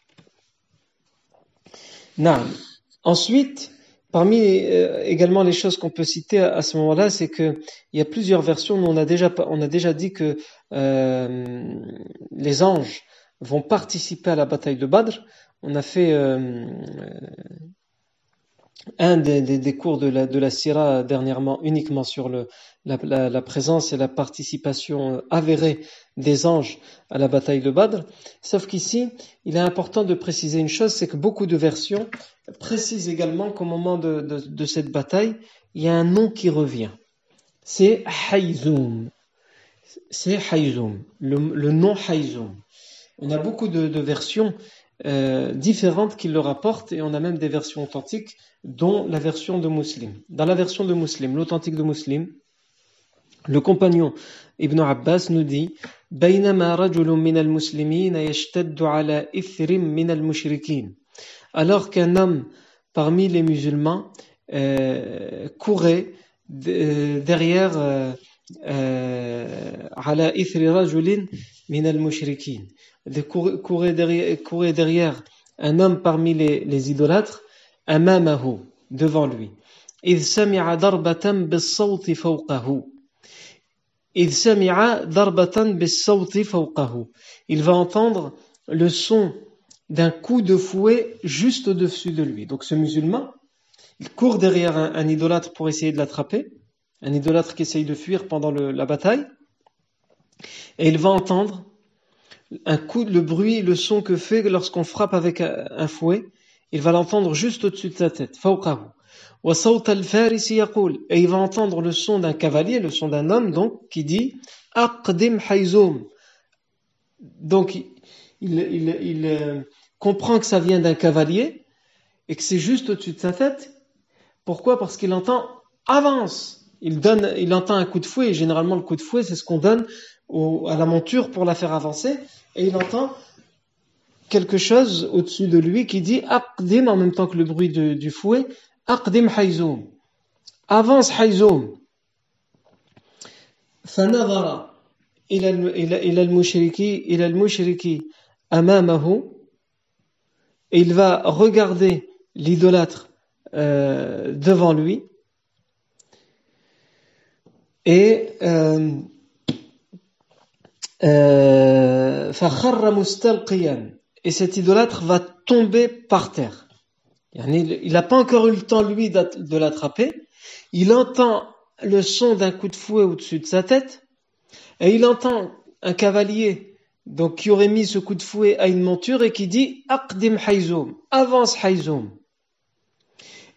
Ensuite, 3.05 3.73
parmi 4.13 4.41
euh, 4.41 5.03
également 5.05 5.43
les 5.43 5.53
choses 5.53 5.77
qu'on 5.77 5.91
peut 5.91 6.05
citer 6.05 6.39
à, 6.39 6.63
ce 6.63 6.77
moment-là, 6.77 7.11
c'est 7.11 7.29
qu'il 7.29 7.61
y 7.93 8.01
a 8.01 8.05
plusieurs 8.05 8.43
versions. 8.43 8.77
on 8.77 8.97
a 8.97 9.05
déjà, 9.05 9.33
on 9.49 9.61
a 9.61 9.69
déjà 9.69 9.93
dit 9.93 10.13
que 10.13 10.37
les 10.71 12.63
anges 12.63 13.03
vont 13.41 13.63
participer 13.63 14.31
à 14.31 14.37
la 14.37 14.47
bataille 14.47 14.77
de 14.77 14.87
Badr. 14.87 15.25
On 15.63 15.75
a 15.75 15.83
fait 15.83 16.13
un 18.99 19.17
des, 19.17 19.77
cours 19.77 19.99
de 19.99 20.09
la, 20.09 20.27
de 20.27 20.49
Syrah 20.49 21.03
dernièrement 21.03 21.61
uniquement 21.63 22.05
sur 22.05 22.29
la, 22.85 23.43
présence 23.43 23.93
et 23.93 23.97
la 23.97 24.09
participation 24.09 25.23
avérée 25.31 25.81
des 26.17 26.47
anges 26.47 26.79
à 27.11 27.19
la 27.19 27.29
bataille 27.29 27.61
de 27.61 27.71
Badr. 27.71 28.05
Sauf 28.41 28.67
qu'ici, 28.67 29.09
il 29.45 29.57
est 29.57 29.61
important 29.61 30.05
de 30.05 30.15
préciser 30.15 30.59
une 30.59 30.69
chose, 30.69 30.93
c'est 30.93 31.07
que 31.07 31.17
beaucoup 31.17 31.47
de 31.47 31.57
versions 31.57 32.09
précisent 32.59 33.09
également 33.09 33.51
qu'au 33.51 33.65
moment 33.65 33.99
de, 33.99 34.65
cette 34.67 34.91
bataille, 34.91 35.37
il 35.75 35.83
y 35.83 35.89
a 35.89 35.95
un 35.95 36.05
nom 36.05 36.29
qui 36.29 36.51
revient. 36.51 36.91
C'est 37.65 38.05
Hayzoum. 38.31 39.11
C'est 40.11 40.39
Hayzoum, 40.51 41.05
le, 41.21 41.71
nom 41.71 41.95
Hayzoum. 42.09 42.57
On 43.19 43.31
a 43.31 43.39
beaucoup 43.39 43.69
de 43.69 44.01
versions 44.01 44.55
euh, 45.05 45.53
différentes 45.53 46.17
qui 46.17 46.29
le 46.29 46.39
rapportent 46.39 46.93
et 46.93 47.03
on 47.03 47.15
a 47.15 47.21
même 47.21 47.39
des 47.39 47.49
versions 47.49 47.83
authentiques 47.83 48.37
dont 48.65 49.07
la 49.09 49.19
version 49.19 49.59
de 49.59 49.69
Muslim. 49.69 50.13
Dans 50.29 50.47
la 50.47 50.55
version 50.55 50.85
de 50.85 50.95
Muslim, 50.95 51.37
l'authentique 51.37 51.75
de 51.75 51.83
Muslim, 51.83 52.29
le 53.47 53.61
compagnon 53.61 54.15
Ibn 54.59 54.81
Abbas 54.81 55.27
nous 55.31 55.43
dit 55.43 55.75
alors 61.55 61.91
qu'un 61.91 62.17
homme 62.17 62.45
parmi 62.93 63.29
les 63.29 63.43
musulmans 63.43 64.13
euh, 64.53 65.49
courait 65.59 66.13
euh, 66.67 67.21
derrière 67.21 67.73
euh, 67.77 68.13
على 71.72 71.80
إثر 71.80 71.88
رجل 71.88 71.88
من 71.88 71.88
المشركين 71.88 72.68
courait 73.64 73.94
derrière, 73.94 74.44
courait 74.44 74.74
derrière 74.74 75.24
un 75.58 75.80
homme 75.80 76.02
parmi 76.02 76.34
les, 76.34 76.66
les 76.66 76.92
idolâtres 76.92 77.42
أمامه 77.90 78.60
devant 78.92 79.28
lui 79.28 79.52
إذ 80.06 80.22
سمع 80.22 80.76
ضربة 80.76 81.32
بالصوت 81.32 82.12
فوقه 82.12 82.84
إذ 84.16 84.30
سمع 84.30 85.04
ضربة 85.04 85.64
بالصوت 85.64 86.38
فوقه 86.38 87.08
il 87.50 87.64
va 87.64 87.74
entendre 87.74 88.34
le 88.68 88.90
son 88.90 89.34
d'un 89.90 90.12
coup 90.12 90.42
de 90.42 90.58
fouet 90.58 91.16
juste 91.24 91.70
au-dessus 91.70 92.12
de 92.12 92.24
lui. 92.24 92.46
Donc 92.46 92.64
ce 92.64 92.76
musulman, 92.76 93.32
il 94.00 94.10
court 94.10 94.38
derrière 94.38 94.78
un, 94.78 95.08
idolâtre 95.08 95.54
pour 95.54 95.70
essayer 95.70 95.92
de 95.92 95.98
l'attraper, 95.98 96.52
un 97.02 97.14
idolâtre 97.14 97.56
qui 97.56 97.62
essaye 97.62 97.86
de 97.86 97.96
fuir 97.96 98.28
pendant 98.28 98.52
la 98.52 98.86
bataille, 98.86 99.26
et 100.79 100.89
il 100.89 100.99
va 100.99 101.11
entendre 101.11 101.65
un 102.67 102.77
coup, 102.77 103.05
le 103.05 103.21
bruit, 103.21 103.63
le 103.63 103.75
son 103.75 104.03
que 104.03 104.17
fait 104.17 104.43
lorsqu'on 104.43 104.85
frappe 104.85 105.15
avec 105.15 105.41
un, 105.41 105.89
fouet, 105.89 106.25
il 106.71 106.81
va 106.81 106.93
l'entendre 106.93 107.35
juste 107.35 107.65
au-dessus 107.65 107.91
de 107.91 107.95
sa 107.95 108.11
tête, 108.11 108.39
et 111.11 111.21
il 111.21 111.29
va 111.29 111.37
entendre 111.37 111.81
le 111.81 111.93
son 111.93 112.19
d'un 112.19 112.33
cavalier, 112.33 112.79
le 112.79 112.91
son 112.91 113.09
d'un 113.09 113.31
homme, 113.31 113.51
donc, 113.51 113.89
qui 113.89 114.05
dit 114.05 114.37
Aqdim 114.75 115.39
hayzoum. 115.49 116.05
Donc, 117.21 117.77
il, 118.41 119.27
euh, 119.27 119.61
comprend 119.99 120.39
que 120.39 120.47
ça 120.47 120.59
vient 120.59 120.81
d'un 120.81 120.95
cavalier 120.95 121.65
et 122.29 122.37
que 122.37 122.43
c'est 122.43 122.59
juste 122.59 122.91
au-dessus 122.91 123.13
de 123.13 123.21
sa 123.21 123.33
tête. 123.33 123.73
Pourquoi? 124.45 124.79
Parce 124.79 124.97
qu'il 124.97 125.13
entend 125.13 125.47
avance. 125.87 126.67
Il 126.81 126.99
donne, 126.99 127.33
il 127.37 127.55
entend 127.55 127.77
un 127.77 127.85
coup 127.85 128.01
de 128.01 128.07
fouet. 128.07 128.31
Et 128.31 128.35
généralement, 128.35 128.75
le 128.75 128.83
coup 128.83 128.97
de 128.97 129.03
fouet, 129.03 129.23
c'est 129.23 129.37
ce 129.37 129.45
qu'on 129.45 129.59
donne 129.59 129.87
à 130.32 130.76
la 130.78 130.86
monture 130.86 131.32
pour 131.32 131.46
la 131.46 131.56
faire 131.56 131.74
avancer. 131.74 132.18
Et 132.56 132.68
il 132.68 132.76
entend 132.76 133.14
quelque 134.30 134.58
chose 134.58 135.10
au-dessus 135.12 135.48
de 135.48 135.58
lui 135.58 135.86
qui 135.86 136.02
dit 136.02 136.22
Aqdim 136.28 136.88
en 136.88 136.98
même 136.98 137.12
temps 137.14 137.28
que 137.28 137.38
le 137.38 137.44
bruit 137.44 137.70
du 137.70 138.12
fouet. 138.12 138.46
Aqdim 138.88 139.28
hayzoum. 139.36 139.86
Avance 140.68 141.12
hayzoum. 141.12 141.78
فنظر 143.88 144.70
إلى 145.32 145.50
إلى 146.10 146.22
المشركي 146.22 146.98
إلى 146.98 147.26
المشركي 147.26 148.02
أمامه 148.54 149.24
et 150.72 150.82
il 150.82 150.94
va 150.94 151.22
regarder 151.24 152.10
l'idolâtre 152.36 153.10
euh, 153.54 154.34
devant 154.34 154.74
lui 154.74 155.04
et 157.86 158.34
euh, 158.42 158.90
euh, 158.90 158.90
et 161.03 162.31
cet 164.31 164.57
idolâtre 164.57 165.05
va 165.05 165.19
tomber 165.19 165.89
par 165.89 166.33
terre. 166.33 166.69
Il 167.35 167.93
n'a 167.93 168.03
pas 168.03 168.19
encore 168.19 168.47
eu 168.49 168.53
le 168.53 168.63
temps, 168.63 168.83
lui, 168.83 169.11
de 169.11 169.57
l'attraper. 169.57 170.29
Il 170.73 170.93
entend 170.93 171.45
le 171.83 172.03
son 172.03 172.37
d'un 172.37 172.53
coup 172.53 172.69
de 172.69 172.77
fouet 172.77 173.03
au-dessus 173.03 173.41
de 173.41 173.47
sa 173.47 173.63
tête, 173.63 174.07
et 174.81 174.95
il 174.95 175.05
entend 175.05 175.51
un 175.83 175.93
cavalier 175.93 176.77
donc 177.07 177.37
qui 177.37 177.51
aurait 177.51 177.69
mis 177.69 177.87
ce 177.87 177.99
coup 177.99 178.15
de 178.15 178.23
fouet 178.23 178.57
à 178.59 178.69
une 178.69 178.83
monture 178.83 179.25
et 179.25 179.33
qui 179.33 179.49
dit 179.49 179.85
Aqdim 179.89 180.37
Hayzoum, 180.37 180.95
avance 181.11 181.57
Hayzoum. 181.65 182.11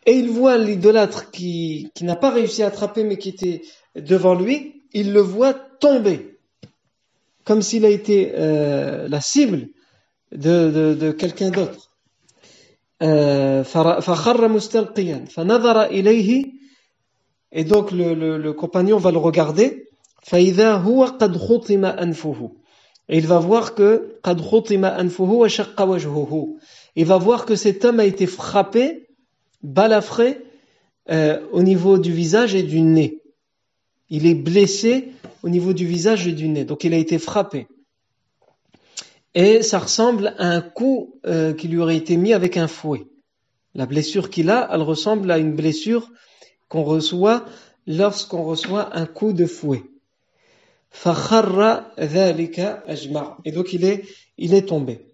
Et 0.08 0.14
il 0.14 0.30
voit 0.30 0.58
l'idolâtre 0.58 1.30
qui 1.32 1.92
n'a 2.02 2.16
pas 2.16 2.32
réussi 2.32 2.64
à 2.64 2.68
attraper 2.68 3.04
mais 3.04 3.18
qui 3.18 3.30
était 3.30 3.62
devant 3.96 4.36
lui, 4.36 4.84
il 4.94 5.14
le 5.14 5.22
voit 5.22 5.54
tomber, 5.54 6.35
comme 7.46 7.62
s'il 7.62 7.86
a 7.86 7.90
été 7.90 8.34
euh, 8.36 9.08
la 9.08 9.22
cible 9.22 9.70
de, 10.32 10.72
de, 10.72 10.94
de 10.96 11.12
quelqu'un 11.12 11.52
d'autre. 11.52 11.92
Euh, 13.04 13.64
et 17.52 17.64
donc 17.64 17.92
le, 17.92 18.38
le, 18.38 18.54
compagnon 18.54 18.98
va 18.98 19.12
le 19.12 19.18
regarder. 19.18 19.90
Et 20.34 20.40
il 20.40 20.54
va 20.54 20.78
voir 23.40 23.76
que 23.76 24.20
il 26.96 27.06
va 27.06 27.18
voir 27.18 27.46
que 27.46 27.56
cet 27.56 27.86
homme 27.86 28.00
a 28.00 28.06
été 28.06 28.26
frappé, 28.26 29.08
balafré 29.62 30.42
euh, 31.12 31.40
au 31.52 31.62
niveau 31.62 32.00
du 32.00 32.12
visage 32.12 32.56
et 32.56 32.64
du 32.64 32.82
nez. 32.82 33.22
Il 34.09 34.27
est 34.27 34.35
blessé 34.35 35.13
au 35.43 35.49
niveau 35.49 35.73
du 35.73 35.87
visage 35.87 36.27
et 36.27 36.33
du 36.33 36.49
nez. 36.49 36.65
Donc 36.65 36.85
il 36.85 36.95
a 36.95 36.97
été 36.97 37.19
frappé. 37.19 37.69
Et 39.35 39.63
ça 39.63 39.79
ressemble 39.79 40.35
à 40.39 40.49
un 40.49 40.61
coup 40.61 41.21
euh, 41.27 41.53
qui 41.55 41.69
lui 41.69 41.79
aurait 41.79 41.97
été 41.97 42.17
mis 42.17 42.33
avec 42.33 42.57
un 42.57 42.67
fouet. 42.67 43.07
La 43.75 43.87
blessure 43.87 44.31
qu'il 44.31 44.51
a, 44.51 44.69
elle 44.73 44.83
ressemble 44.83 45.31
à 45.31 45.39
une 45.39 45.55
blessure 45.55 46.11
qu'on 46.69 46.83
reçoit 46.83 47.45
lorsqu'on 47.87 48.43
reçoit 48.43 48.97
un 48.97 49.07
coup 49.07 49.33
de 49.33 49.47
fouet. 49.47 49.85
Et 53.45 53.53
donc 53.53 53.73
il 53.73 53.85
est, 53.85 54.05
il 54.39 54.55
est 54.55 54.69
tombé. 54.69 55.07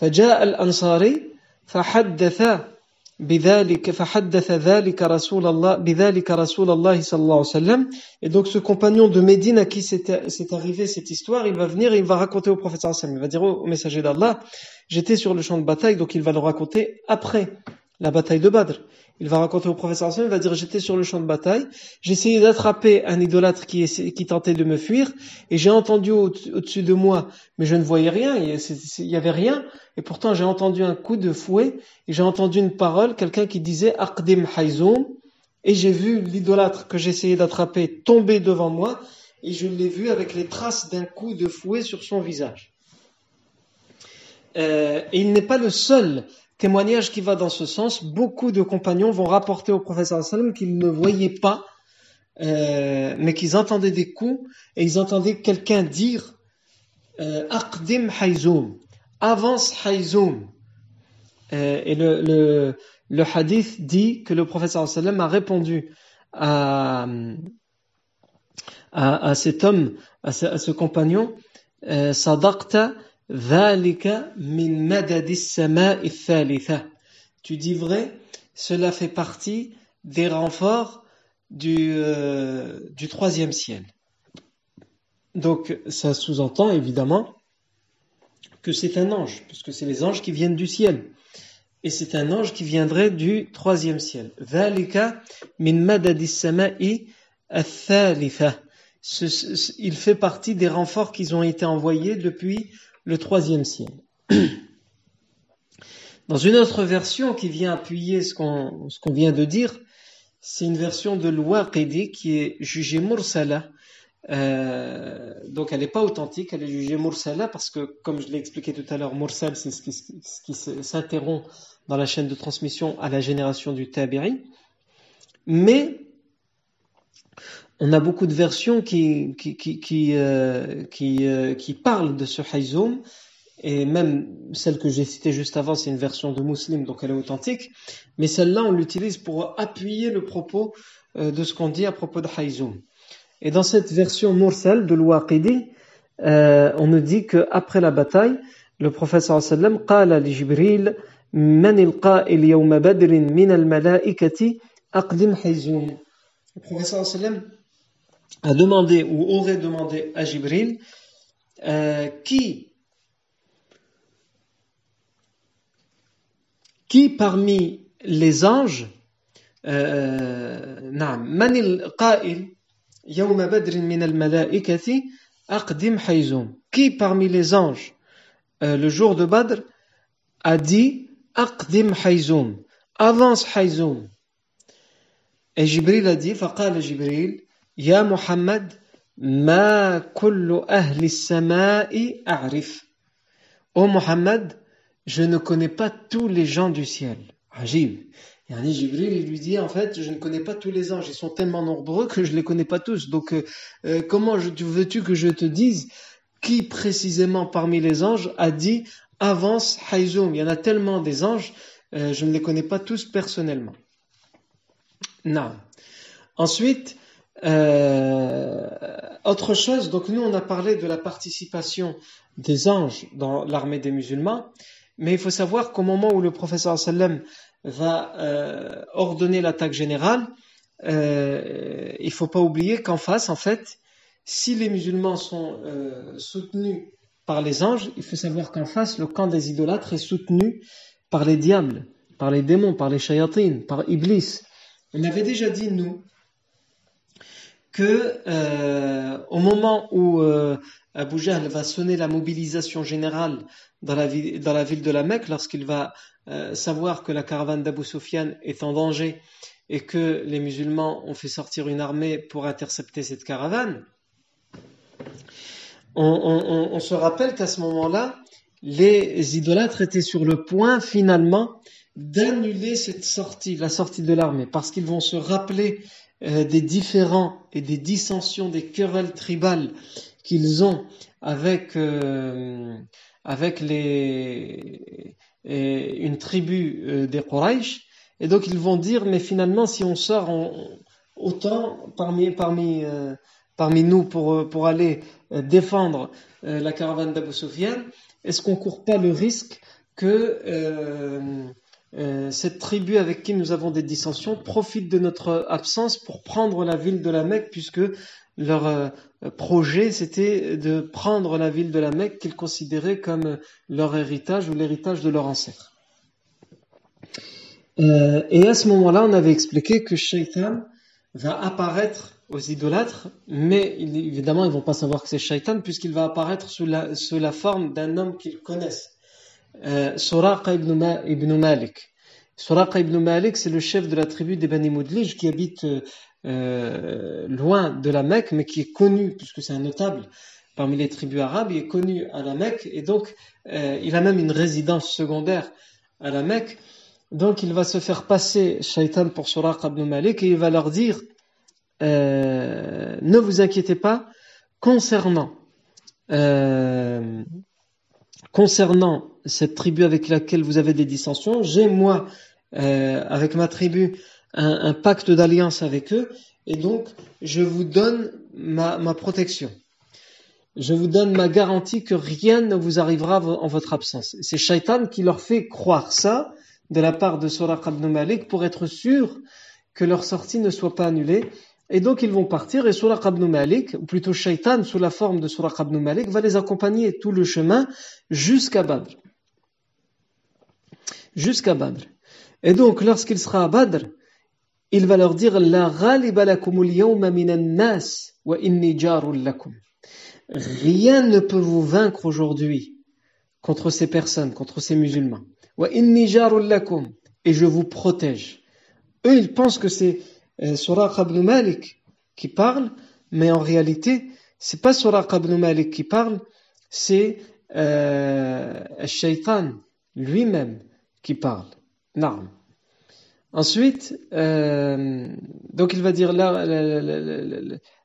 فجاء 0.00 0.42
الأنصاري 0.42 1.22
فحدث 1.66 2.42
بذلك 3.20 3.90
فحدث 3.90 4.50
ذلك 4.50 5.02
رسول 5.02 5.46
الله 5.46 5.76
بذلك 5.76 6.30
رسول 6.30 6.70
الله 6.70 7.00
صلى 7.00 7.20
الله 7.22 7.36
عليه 7.36 7.56
وسلم 7.56 7.90
et 8.22 8.28
donc 8.30 8.46
ce 8.46 8.58
compagnon 8.58 9.08
de 9.08 9.20
Médine 9.20 9.58
à 9.58 9.66
qui 9.66 9.82
c'est 9.82 10.52
arrivé 10.52 10.86
cette 10.86 11.10
histoire 11.10 11.46
il 11.46 11.54
va 11.54 11.66
venir 11.66 11.92
et 11.92 11.98
il 11.98 12.04
va 12.04 12.16
raconter 12.16 12.48
au 12.48 12.56
prophète 12.56 12.80
sallallahu 12.80 12.98
alayhi 12.98 12.98
wa 12.98 13.00
sallam 13.00 13.16
il 13.16 13.20
va 13.20 13.28
dire 13.28 13.42
au 13.42 13.66
messager 13.66 14.00
d'Allah 14.00 14.40
j'étais 14.88 15.16
sur 15.16 15.34
le 15.34 15.42
champ 15.42 15.58
de 15.58 15.64
bataille 15.64 15.96
donc 15.96 16.14
il 16.14 16.22
va 16.22 16.32
le 16.32 16.38
raconter 16.38 17.02
après 17.08 17.58
la 17.99 18.11
bataille 18.11 18.39
de 18.39 18.49
Badr. 18.49 18.79
Il 19.21 19.29
va 19.29 19.39
raconter 19.39 19.69
au 19.69 19.73
professeur 19.73 20.11
il 20.17 20.25
va 20.25 20.39
dire 20.39 20.53
j'étais 20.55 20.81
sur 20.81 20.97
le 20.97 21.03
champ 21.03 21.21
de 21.21 21.25
bataille, 21.25 21.65
j'ai 22.01 22.11
essayé 22.11 22.41
d'attraper 22.41 23.05
un 23.05 23.21
idolâtre 23.21 23.65
qui, 23.65 23.85
tentait 24.27 24.53
de 24.53 24.63
me 24.65 24.75
fuir, 24.75 25.11
et 25.49 25.57
j'ai 25.57 25.69
entendu 25.69 26.11
au-dessus 26.11 26.83
de 26.83 26.93
moi, 26.93 27.29
mais 27.57 27.65
je 27.65 27.75
ne 27.75 27.83
voyais 27.83 28.09
rien, 28.09 28.35
il 28.35 29.07
n'y 29.07 29.15
avait 29.15 29.31
rien, 29.31 29.63
et 29.95 30.01
pourtant 30.01 30.33
j'ai 30.33 30.43
entendu 30.43 30.83
un 30.83 30.95
coup 30.95 31.15
de 31.15 31.31
fouet, 31.31 31.77
et 32.09 32.13
j'ai 32.13 32.23
entendu 32.23 32.59
une 32.59 32.75
parole, 32.75 33.15
quelqu'un 33.15 33.47
qui 33.47 33.61
disait 33.61 33.95
Aqdim 33.97 34.45
Hayzoum, 34.57 35.05
et 35.63 35.73
j'ai 35.73 35.91
vu 35.91 36.19
l'idolâtre 36.19 36.89
que 36.89 36.97
j'essayais 36.97 37.37
d'attraper 37.37 38.01
tomber 38.03 38.41
devant 38.41 38.69
moi, 38.69 38.99
et 39.43 39.53
je 39.53 39.67
l'ai 39.67 39.87
vu 39.89 40.09
avec 40.09 40.33
les 40.33 40.47
traces 40.47 40.89
d'un 40.89 41.05
coup 41.05 41.35
de 41.35 41.47
fouet 41.47 41.83
sur 41.83 42.03
son 42.03 42.19
visage. 42.19 42.73
Euh, 44.57 45.01
et 45.11 45.21
il 45.21 45.31
n'est 45.33 45.41
pas 45.41 45.57
le 45.57 45.69
seul 45.69 46.25
témoignage 46.57 47.11
qui 47.11 47.21
va 47.21 47.35
dans 47.35 47.49
ce 47.49 47.65
sens. 47.65 48.03
Beaucoup 48.03 48.51
de 48.51 48.61
compagnons 48.61 49.11
vont 49.11 49.25
rapporter 49.25 49.71
au 49.71 49.79
professeur 49.79 50.23
sallam 50.23 50.53
qu'ils 50.53 50.77
ne 50.77 50.87
voyaient 50.87 51.29
pas, 51.29 51.65
euh, 52.41 53.15
mais 53.17 53.33
qu'ils 53.33 53.57
entendaient 53.57 53.91
des 53.91 54.13
coups 54.13 54.49
et 54.75 54.83
ils 54.83 54.99
entendaient 54.99 55.41
quelqu'un 55.41 55.83
dire 55.83 56.35
euh, 57.19 57.47
Aqdim 57.49 58.09
hayzoum, 58.21 58.77
avance 59.21 59.85
hayzoum. 59.85 60.47
Euh, 61.53 61.81
et 61.85 61.95
le, 61.95 62.75
hadith 63.33 63.85
dit 63.85 64.23
que 64.23 64.33
le 64.33 64.45
professeur 64.45 64.87
sallam 64.87 65.19
a 65.19 65.27
répondu 65.27 65.93
à 66.33 67.05
cet 69.35 69.63
homme, 69.63 69.93
à 70.23 70.31
ce, 70.31 70.45
à 70.45 70.57
ce 70.57 70.71
compagnon, 70.71 71.35
Sadaqta 72.13 72.93
tu 77.41 77.57
dis 77.57 77.73
vrai, 77.73 78.19
cela 78.53 78.91
fait 78.91 79.07
partie 79.07 79.73
des 80.03 80.27
renforts 80.27 81.03
du, 81.49 81.93
euh, 81.95 82.79
du 82.91 83.07
troisième 83.07 83.51
ciel. 83.51 83.83
Donc 85.33 85.77
ça 85.87 86.13
sous-entend 86.13 86.69
évidemment 86.71 87.33
que 88.61 88.71
c'est 88.71 88.97
un 88.97 89.11
ange, 89.11 89.43
puisque 89.47 89.73
c'est 89.73 89.85
les 89.85 90.03
anges 90.03 90.21
qui 90.21 90.31
viennent 90.31 90.55
du 90.55 90.67
ciel. 90.67 91.05
Et 91.83 91.89
c'est 91.89 92.15
un 92.15 92.31
ange 92.31 92.53
qui 92.53 92.63
viendrait 92.63 93.11
du 93.11 93.51
troisième 93.51 93.99
ciel. 93.99 94.31
min 95.59 95.99
Il 99.77 99.95
fait 99.95 100.15
partie 100.15 100.55
des 100.55 100.67
renforts 100.67 101.11
qui 101.11 101.33
ont 101.35 101.43
été 101.43 101.65
envoyés 101.65 102.15
depuis 102.15 102.71
le 103.05 103.17
troisième 103.17 103.63
ciel. 103.63 103.89
Dans 106.27 106.37
une 106.37 106.55
autre 106.55 106.83
version 106.83 107.33
qui 107.35 107.49
vient 107.49 107.73
appuyer 107.73 108.21
ce 108.23 108.33
qu'on 108.33 108.89
qu'on 109.01 109.13
vient 109.13 109.31
de 109.31 109.45
dire, 109.45 109.79
c'est 110.41 110.65
une 110.65 110.77
version 110.77 111.15
de 111.15 111.29
l'Ouaqidi 111.29 112.11
qui 112.11 112.37
est 112.39 112.57
jugée 112.59 112.99
mursala. 112.99 113.69
Euh, 114.31 115.35
donc 115.49 115.71
elle 115.71 115.81
n'est 115.81 115.87
pas 115.87 116.03
authentique, 116.03 116.51
elle 116.51 116.63
est 116.63 116.67
jugée 116.67 116.97
mursala 116.97 117.47
parce 117.47 117.69
que, 117.69 117.95
comme 118.03 118.19
je 118.19 118.27
l'ai 118.27 118.39
expliqué 118.39 118.73
tout 118.73 118.85
à 118.91 118.97
l'heure, 118.97 119.13
mursal 119.13 119.55
c'est 119.55 119.69
ce 119.69 119.83
qui, 119.83 119.93
ce 119.93 120.41
qui 120.43 120.55
s'interrompt 120.55 121.47
dans 121.87 121.97
la 121.97 122.07
chaîne 122.07 122.27
de 122.27 122.33
transmission 122.33 122.99
à 122.99 123.09
la 123.09 123.21
génération 123.21 123.71
du 123.71 123.91
tabi'i. 123.91 124.41
Mais 125.45 126.04
on 127.79 127.93
a 127.93 127.99
beaucoup 127.99 128.27
de 128.27 128.33
versions 128.33 128.81
qui, 128.81 129.35
qui, 129.35 129.55
qui, 129.57 130.15
euh, 130.15 130.83
euh, 131.01 131.55
qui, 131.55 131.73
parlent 131.73 132.15
de 132.15 132.25
ce 132.25 132.41
Hayzoum, 132.41 133.01
et 133.63 133.85
même 133.85 134.27
celle 134.53 134.79
que 134.79 134.89
j'ai 134.89 135.05
citée 135.05 135.31
juste 135.31 135.57
avant, 135.57 135.75
c'est 135.75 135.89
une 135.89 135.97
version 135.97 136.31
de 136.31 136.41
Muslim, 136.41 136.85
donc 136.85 136.99
elle 137.03 137.11
est 137.11 137.13
authentique, 137.13 137.71
mais 138.17 138.27
celle-là, 138.27 138.63
on 138.63 138.71
l'utilise 138.71 139.17
pour 139.17 139.59
appuyer 139.59 140.09
le 140.09 140.23
propos 140.23 140.73
euh, 141.17 141.31
de 141.31 141.43
ce 141.43 141.53
qu'on 141.53 141.69
dit 141.69 141.85
à 141.85 141.91
propos 141.91 142.21
de 142.21 142.27
Hayzoum. 142.37 142.81
Et 143.41 143.51
dans 143.51 143.63
cette 143.63 143.91
version 143.91 144.33
Mursal 144.33 144.85
de 144.85 144.95
l'Waqidi, 144.95 145.67
on 146.19 146.87
nous 146.87 147.01
dit 147.01 147.27
qu'après 147.27 147.81
la 147.81 147.91
bataille, 147.91 148.39
le 148.79 148.91
professeur 148.91 149.41
sallam 149.43 149.85
qala 149.85 150.19
li 150.19 150.33
Jibril 150.33 150.95
man 151.33 151.77
il 151.77 152.45
yawma 152.45 152.79
badrin 152.79 153.27
min 153.33 153.49
al-mala'ikati 153.49 154.61
aqdim 154.93 155.35
Hayzoum. 155.43 155.97
Le 156.55 156.61
professeur 156.61 157.05
sallam 157.05 157.41
a 158.42 158.54
demandé 158.54 159.02
ou 159.02 159.30
aurait 159.36 159.56
demandé 159.56 160.12
à 160.14 160.24
Jibril 160.24 160.78
euh, 161.64 162.08
qui 162.24 162.68
qui 166.88 167.08
parmi 167.08 167.80
les 168.02 168.44
anges 168.44 168.86
نعم 169.64 171.38
من 171.38 171.56
القائل 171.56 172.56
يوم 173.06 173.46
بدر 173.46 173.78
من 173.78 174.02
الملائكة 174.02 175.02
أقدم 175.50 175.98
حيزوم 175.98 176.54
qui 176.72 176.90
parmi 176.90 177.28
les 177.28 177.54
anges 177.54 177.92
euh, 178.62 178.76
le 178.76 178.88
jour 178.88 179.16
de 179.16 179.26
Badr 179.26 179.60
a 180.44 180.56
dit 180.56 181.10
أقدم 181.36 181.94
حيزوم 181.94 182.64
avance 182.98 183.44
حيزوم 183.44 184.08
et 185.56 185.66
Jibril 185.66 186.06
a 186.06 186.16
dit 186.16 186.34
فقال 186.34 186.80
جبريل 186.80 187.43
يا 187.78 188.02
محمد 188.02 188.72
ما 189.18 189.98
كل 189.98 190.64
أهل 190.68 191.04
السماء 191.04 192.22
أعرف 192.28 192.90
Ô 193.72 193.86
Muhammad, 193.86 194.58
je 195.06 195.22
ne 195.22 195.38
connais 195.38 195.68
pas 195.68 195.90
tous 195.90 196.26
les 196.26 196.44
gens 196.44 196.70
du 196.70 196.84
ciel. 196.84 197.18
Ajib. 197.52 198.00
Yani 198.48 198.74
Jibril, 198.74 199.12
il 199.12 199.26
lui 199.28 199.38
dit 199.38 199.60
en 199.60 199.68
fait, 199.68 200.02
je 200.02 200.10
ne 200.10 200.16
connais 200.16 200.40
pas 200.40 200.56
tous 200.56 200.72
les 200.72 200.90
anges, 200.92 201.08
ils 201.08 201.14
sont 201.14 201.28
tellement 201.28 201.62
nombreux 201.62 202.08
que 202.08 202.24
je 202.24 202.32
ne 202.32 202.36
les 202.36 202.42
connais 202.42 202.64
pas 202.64 202.80
tous. 202.80 203.08
Donc, 203.08 203.32
euh, 203.32 203.44
euh 203.84 204.02
comment 204.02 204.36
veux-tu 204.36 205.02
que 205.02 205.14
je 205.14 205.28
te 205.28 205.44
dise 205.44 205.88
qui 206.42 206.62
précisément 206.62 207.46
parmi 207.46 207.80
les 207.80 208.02
anges 208.02 208.32
a 208.38 208.50
dit 208.50 208.84
avance 209.20 209.78
Hayzoum 209.92 210.34
Il 210.34 210.38
y 210.38 210.42
en 210.42 210.48
a 210.48 210.56
tellement 210.56 211.00
des 211.00 211.22
anges, 211.22 211.52
euh, 211.94 212.12
je 212.12 212.24
ne 212.24 212.32
les 212.32 212.42
connais 212.42 212.64
pas 212.64 212.80
tous 212.80 213.04
personnellement. 213.04 213.74
Non. 215.24 215.52
Ensuite, 216.36 216.96
euh, 217.43 218.67
autre 219.25 219.53
chose, 219.53 219.89
donc 219.89 220.09
nous 220.09 220.21
on 220.21 220.33
a 220.33 220.41
parlé 220.41 220.75
de 220.75 220.87
la 220.87 220.97
participation 220.97 221.95
des 222.37 222.67
anges 222.67 223.07
dans 223.13 223.43
l'armée 223.43 223.79
des 223.79 223.91
musulmans, 223.91 224.45
mais 224.97 225.13
il 225.13 225.17
faut 225.17 225.29
savoir 225.29 225.71
qu'au 225.71 225.83
moment 225.83 226.13
où 226.13 226.21
le 226.21 226.31
professeur 226.31 226.77
sallam 226.79 227.21
va 227.63 228.13
euh, 228.19 228.83
ordonner 228.93 229.41
l'attaque 229.41 229.73
générale, 229.73 230.27
euh, 230.83 231.91
il 231.99 232.11
faut 232.11 232.27
pas 232.27 232.39
oublier 232.39 232.81
qu'en 232.81 232.97
face, 232.97 233.29
en 233.29 233.35
fait, 233.35 233.79
si 234.23 234.55
les 234.55 234.69
musulmans 234.69 235.15
sont 235.15 235.59
euh, 235.65 236.17
soutenus 236.17 236.83
par 237.25 237.41
les 237.41 237.63
anges, 237.63 237.89
il 237.97 238.03
faut 238.03 238.15
savoir 238.15 238.51
qu'en 238.51 238.65
face, 238.65 238.97
le 238.97 239.07
camp 239.07 239.27
des 239.27 239.49
idolâtres 239.49 239.93
est 239.93 239.97
soutenu 239.97 240.61
par 241.09 241.25
les 241.25 241.37
diables, 241.37 241.87
par 242.17 242.31
les 242.31 242.41
démons, 242.41 242.73
par 242.73 242.89
les 242.89 242.99
shayatines, 242.99 243.65
par 243.65 243.87
Iblis. 243.89 244.41
On 244.93 245.03
avait 245.03 245.23
déjà 245.23 245.49
dit, 245.49 245.71
nous, 245.71 246.03
que 247.75 248.21
euh, 248.25 249.17
au 249.29 249.39
moment 249.39 249.89
où 249.91 250.21
euh, 250.21 250.55
Abu 250.93 251.19
Jahl 251.19 251.45
va 251.49 251.65
sonner 251.65 251.97
la 251.97 252.07
mobilisation 252.07 252.85
générale 252.85 253.39
dans 253.81 253.95
la, 253.95 254.07
ville, 254.07 254.41
de 254.41 254.91
la 254.91 255.03
Mecque, 255.03 255.27
lorsqu'il 255.27 255.65
va 255.65 255.93
euh, 256.29 256.55
savoir 256.55 257.03
que 257.03 257.11
la 257.11 257.21
caravane 257.21 257.63
d'Abu 257.63 257.83
Sufyan 257.83 258.31
est 258.43 258.63
en 258.63 258.71
danger 258.71 259.21
et 259.67 259.81
que 259.81 260.23
les 260.25 260.39
musulmans 260.39 261.05
ont 261.05 261.13
fait 261.13 261.27
sortir 261.27 261.67
une 261.67 261.81
armée 261.81 262.17
pour 262.17 262.45
intercepter 262.45 263.03
cette 263.03 263.25
caravane, 263.25 263.83
on, 265.97 266.79
se 266.79 266.93
rappelle 266.93 267.35
qu'à 267.35 267.47
ce 267.47 267.59
moment-là, 267.59 268.15
les 268.61 269.37
idolâtres 269.37 269.81
étaient 269.81 270.01
sur 270.01 270.23
le 270.23 270.45
point 270.45 270.79
finalement 270.79 271.59
d'annuler 271.97 272.77
cette 272.77 273.03
sortie, 273.03 273.57
la 273.57 273.69
sortie 273.69 274.01
de 274.01 274.13
l'armée, 274.13 274.45
parce 274.45 274.71
qu'ils 274.71 274.85
vont 274.85 275.01
se 275.01 275.17
rappeler 275.17 275.83
des 276.21 276.61
différends 276.61 277.37
et 277.53 277.61
des 277.61 277.77
dissensions, 277.77 278.49
des 278.49 278.65
querelles 278.65 279.13
tribales 279.13 279.71
qu'ils 280.23 280.63
ont 280.63 280.85
avec 281.21 281.75
euh, 281.75 282.77
avec 283.23 283.59
les 283.59 285.15
une 285.45 286.17
tribu 286.17 286.83
euh, 286.87 287.07
des 287.07 287.21
Quraysh. 287.21 287.85
Et 288.19 288.27
donc 288.27 288.47
ils 288.47 288.57
vont 288.57 288.77
dire, 288.77 289.05
mais 289.05 289.19
finalement, 289.19 289.65
si 289.65 289.83
on 289.83 289.95
sort 289.95 290.29
autant 291.15 291.93
parmi, 291.97 292.31
parmi, 292.31 292.83
euh, 292.83 293.15
parmi 293.57 293.83
nous 293.83 294.03
pour, 294.03 294.33
euh, 294.33 294.49
pour 294.49 294.67
aller 294.67 295.01
défendre 295.31 296.11
la 296.43 296.71
caravane 296.71 297.13
d'Abu 297.13 297.33
Sufyan, 297.33 297.77
est-ce 298.23 298.43
qu'on 298.43 298.55
court 298.55 298.85
pas 298.85 298.97
le 298.97 299.11
risque 299.11 299.59
que 299.95 300.39
cette 302.29 302.59
tribu 302.59 302.97
avec 302.97 303.23
qui 303.23 303.33
nous 303.33 303.51
avons 303.53 303.71
des 303.71 303.83
dissensions 303.83 304.35
profite 304.35 304.89
de 304.91 304.99
notre 304.99 305.45
absence 305.49 305.97
pour 305.97 306.23
prendre 306.23 306.65
la 306.65 306.75
ville 306.75 307.01
de 307.01 307.09
la 307.09 307.23
Mecque, 307.23 307.49
puisque 307.51 307.79
leur 308.37 308.67
euh, 308.67 308.89
projet, 309.37 309.91
c'était 309.91 310.57
de 310.57 310.81
prendre 310.81 311.37
la 311.37 311.49
ville 311.49 311.71
de 311.71 311.79
la 311.79 311.91
Mecque 311.91 312.19
qu'ils 312.19 312.35
considéraient 312.35 312.99
comme 312.99 313.37
leur 313.69 313.95
héritage 313.95 314.49
ou 314.49 314.53
l'héritage 314.53 315.01
de 315.01 315.09
leur 315.09 315.25
ancêtre. 315.25 315.73
Euh, 317.79 318.23
et 318.29 318.47
à 318.47 318.53
ce 318.53 318.67
moment-là, 318.69 319.03
on 319.03 319.13
avait 319.13 319.31
expliqué 319.31 319.83
que 319.83 319.95
Shaitan 319.95 320.63
va 321.13 321.39
apparaître 321.39 322.13
aux 322.29 322.39
idolâtres, 322.39 323.09
mais 323.27 323.77
évidemment, 323.79 324.45
ils 324.45 324.51
vont 324.51 324.61
pas 324.61 324.73
savoir 324.73 325.03
que 325.03 325.09
c'est 325.09 325.19
Shaitan 325.19 325.61
puisqu'il 325.61 325.93
va 325.93 326.05
apparaître 326.05 326.49
sous 326.49 326.65
la 326.65 327.31
forme 327.31 327.73
d'un 327.73 327.97
homme 327.97 328.17
qu'ils 328.17 328.39
connaissent. 328.39 328.94
Euh, 329.63 329.97
Suraqa 329.97 330.53
ibn, 330.53 330.73
Malik. 331.37 331.89
Suraqa 332.35 332.79
ibn 332.79 332.97
Malik, 332.97 333.37
c'est 333.37 333.49
le 333.49 333.59
chef 333.59 333.87
de 333.87 333.95
la 333.95 334.05
tribu 334.05 334.37
des 334.37 334.47
Bani 334.47 334.69
Moudlij 334.69 335.15
qui 335.15 335.27
habite 335.27 335.63
euh, 335.63 335.81
euh, 336.25 337.27
loin 337.27 337.69
de 337.69 337.89
la 337.89 338.03
Mecque, 338.03 338.31
mais 338.31 338.45
qui 338.45 338.61
est 338.61 338.71
connu, 338.71 339.15
puisque 339.15 339.41
c'est 339.41 339.53
un 339.53 339.59
notable 339.59 340.09
parmi 340.55 340.77
les 340.77 340.89
tribus 340.89 341.19
arabes, 341.19 341.51
il 341.51 341.57
est 341.57 341.67
connu 341.67 342.09
à 342.11 342.21
la 342.21 342.33
Mecque, 342.33 342.67
et 342.71 342.81
donc 342.81 343.13
euh, 343.47 343.79
il 343.83 343.95
a 343.95 344.01
même 344.01 344.19
une 344.19 344.31
résidence 344.31 344.89
secondaire 344.89 345.51
à 345.99 346.11
la 346.11 346.23
Mecque. 346.23 346.57
Donc 347.11 347.43
il 347.43 347.53
va 347.53 347.63
se 347.63 347.79
faire 347.79 348.03
passer 348.03 348.61
Shaitan 348.61 349.09
pour 349.09 349.27
Suraq 349.27 349.63
ibn 349.63 349.83
Malik 349.83 350.23
et 350.23 350.27
il 350.27 350.37
va 350.37 350.49
leur 350.49 350.71
dire 350.71 350.99
ne 351.81 353.17
vous 353.17 353.41
inquiétez 353.41 353.75
pas 353.75 354.07
concernant 354.59 355.31
concernant 358.31 359.14
cette 359.25 359.55
tribu 359.55 359.83
avec 359.83 360.07
laquelle 360.07 360.43
vous 360.43 360.57
avez 360.57 360.73
des 360.73 360.85
dissensions, 360.85 361.43
j'ai 361.43 361.67
moi 361.67 362.07
avec 362.53 363.35
ma 363.35 363.49
tribu 363.49 363.97
un, 364.35 364.73
pacte 364.73 365.11
d'alliance 365.11 365.61
avec 365.61 365.93
eux, 365.93 366.09
et 366.45 366.55
donc 366.55 366.87
je 367.21 367.41
vous 367.41 367.63
donne 367.63 368.11
ma, 368.33 368.77
ma, 368.77 368.93
protection. 368.93 369.49
Je 370.55 370.73
vous 370.73 370.87
donne 370.87 371.15
ma 371.15 371.27
garantie 371.27 371.83
que 371.83 371.95
rien 371.95 372.41
ne 372.41 372.55
vous 372.55 372.79
arrivera 372.79 373.19
en 373.19 373.47
votre 373.47 373.73
absence. 373.73 374.15
C'est 374.21 374.37
Shaitan 374.37 374.87
qui 374.87 375.03
leur 375.03 375.19
fait 375.19 375.47
croire 375.47 375.91
ça 375.91 376.33
de 376.69 376.81
la 376.81 376.91
part 376.91 377.19
de 377.19 377.27
Surah 377.27 377.61
ibn 377.67 377.87
Malik 377.87 378.27
pour 378.27 378.45
être 378.45 378.65
sûr 378.65 379.17
que 379.73 379.85
leur 379.85 380.03
sortie 380.03 380.39
ne 380.39 380.49
soit 380.49 380.75
pas 380.75 380.87
annulée. 380.87 381.29
Et 381.69 381.79
donc 381.79 382.03
ils 382.03 382.11
vont 382.11 382.25
partir 382.25 382.67
et 382.67 382.73
Surah 382.73 383.01
ibn 383.09 383.25
Malik, 383.25 383.75
ou 383.79 383.85
plutôt 383.85 384.13
Shaitan 384.13 384.63
sous 384.63 384.79
la 384.79 384.89
forme 384.89 385.19
de 385.19 385.27
Surah 385.27 385.53
ibn 385.59 385.77
Malik, 385.79 386.09
va 386.09 386.21
les 386.21 386.35
accompagner 386.35 386.99
tout 386.99 387.11
le 387.11 387.23
chemin 387.23 387.67
jusqu'à 388.09 388.63
Badr. 388.63 388.95
Jusqu'à 391.15 391.53
Badr. 391.53 391.85
Et 392.43 392.53
donc 392.53 392.81
lorsqu'il 392.81 393.17
sera 393.19 393.43
à 393.43 393.47
Badr, 393.47 393.85
il 394.71 394.85
va 394.85 394.97
leur 394.97 395.15
dire 395.15 395.39
La 395.39 395.69
Rien 400.29 401.01
ne 401.07 401.19
peut 401.19 401.39
vous 401.39 401.61
vaincre 401.61 402.05
aujourd'hui 402.05 402.77
contre 403.41 403.69
ces 403.69 403.87
personnes, 403.87 404.33
contre 404.33 404.59
ces 404.59 404.75
musulmans. 404.75 405.21
Et 407.27 407.33
je 407.33 407.45
vous 407.45 407.63
protège. 407.63 408.43
Eux, 409.05 409.17
ils 409.17 409.33
pensent 409.33 409.57
que 409.57 409.69
c'est 409.69 410.01
euh, 410.41 410.55
Surah 410.55 410.93
ibn 410.97 411.21
Malik 411.21 411.81
qui 412.15 412.27
parle, 412.27 412.71
mais 413.11 413.31
en 413.31 413.39
réalité, 413.39 414.09
c'est 414.39 414.61
pas 414.61 414.73
Surah 414.73 415.07
ibn 415.13 415.37
Malik 415.37 415.71
qui 415.71 415.83
parle, 415.83 416.19
c'est 416.69 417.19
euh, 417.55 418.63
Shaitan 418.85 419.53
lui-même 419.95 420.59
qui 421.05 421.13
parle. 421.13 421.45
Non. 421.95 422.27
Ensuite, 423.31 423.95
euh, 424.11 425.07
donc 425.53 425.73
il 425.73 425.83
va 425.83 425.91
dire 425.91 426.11
là, 426.13 426.45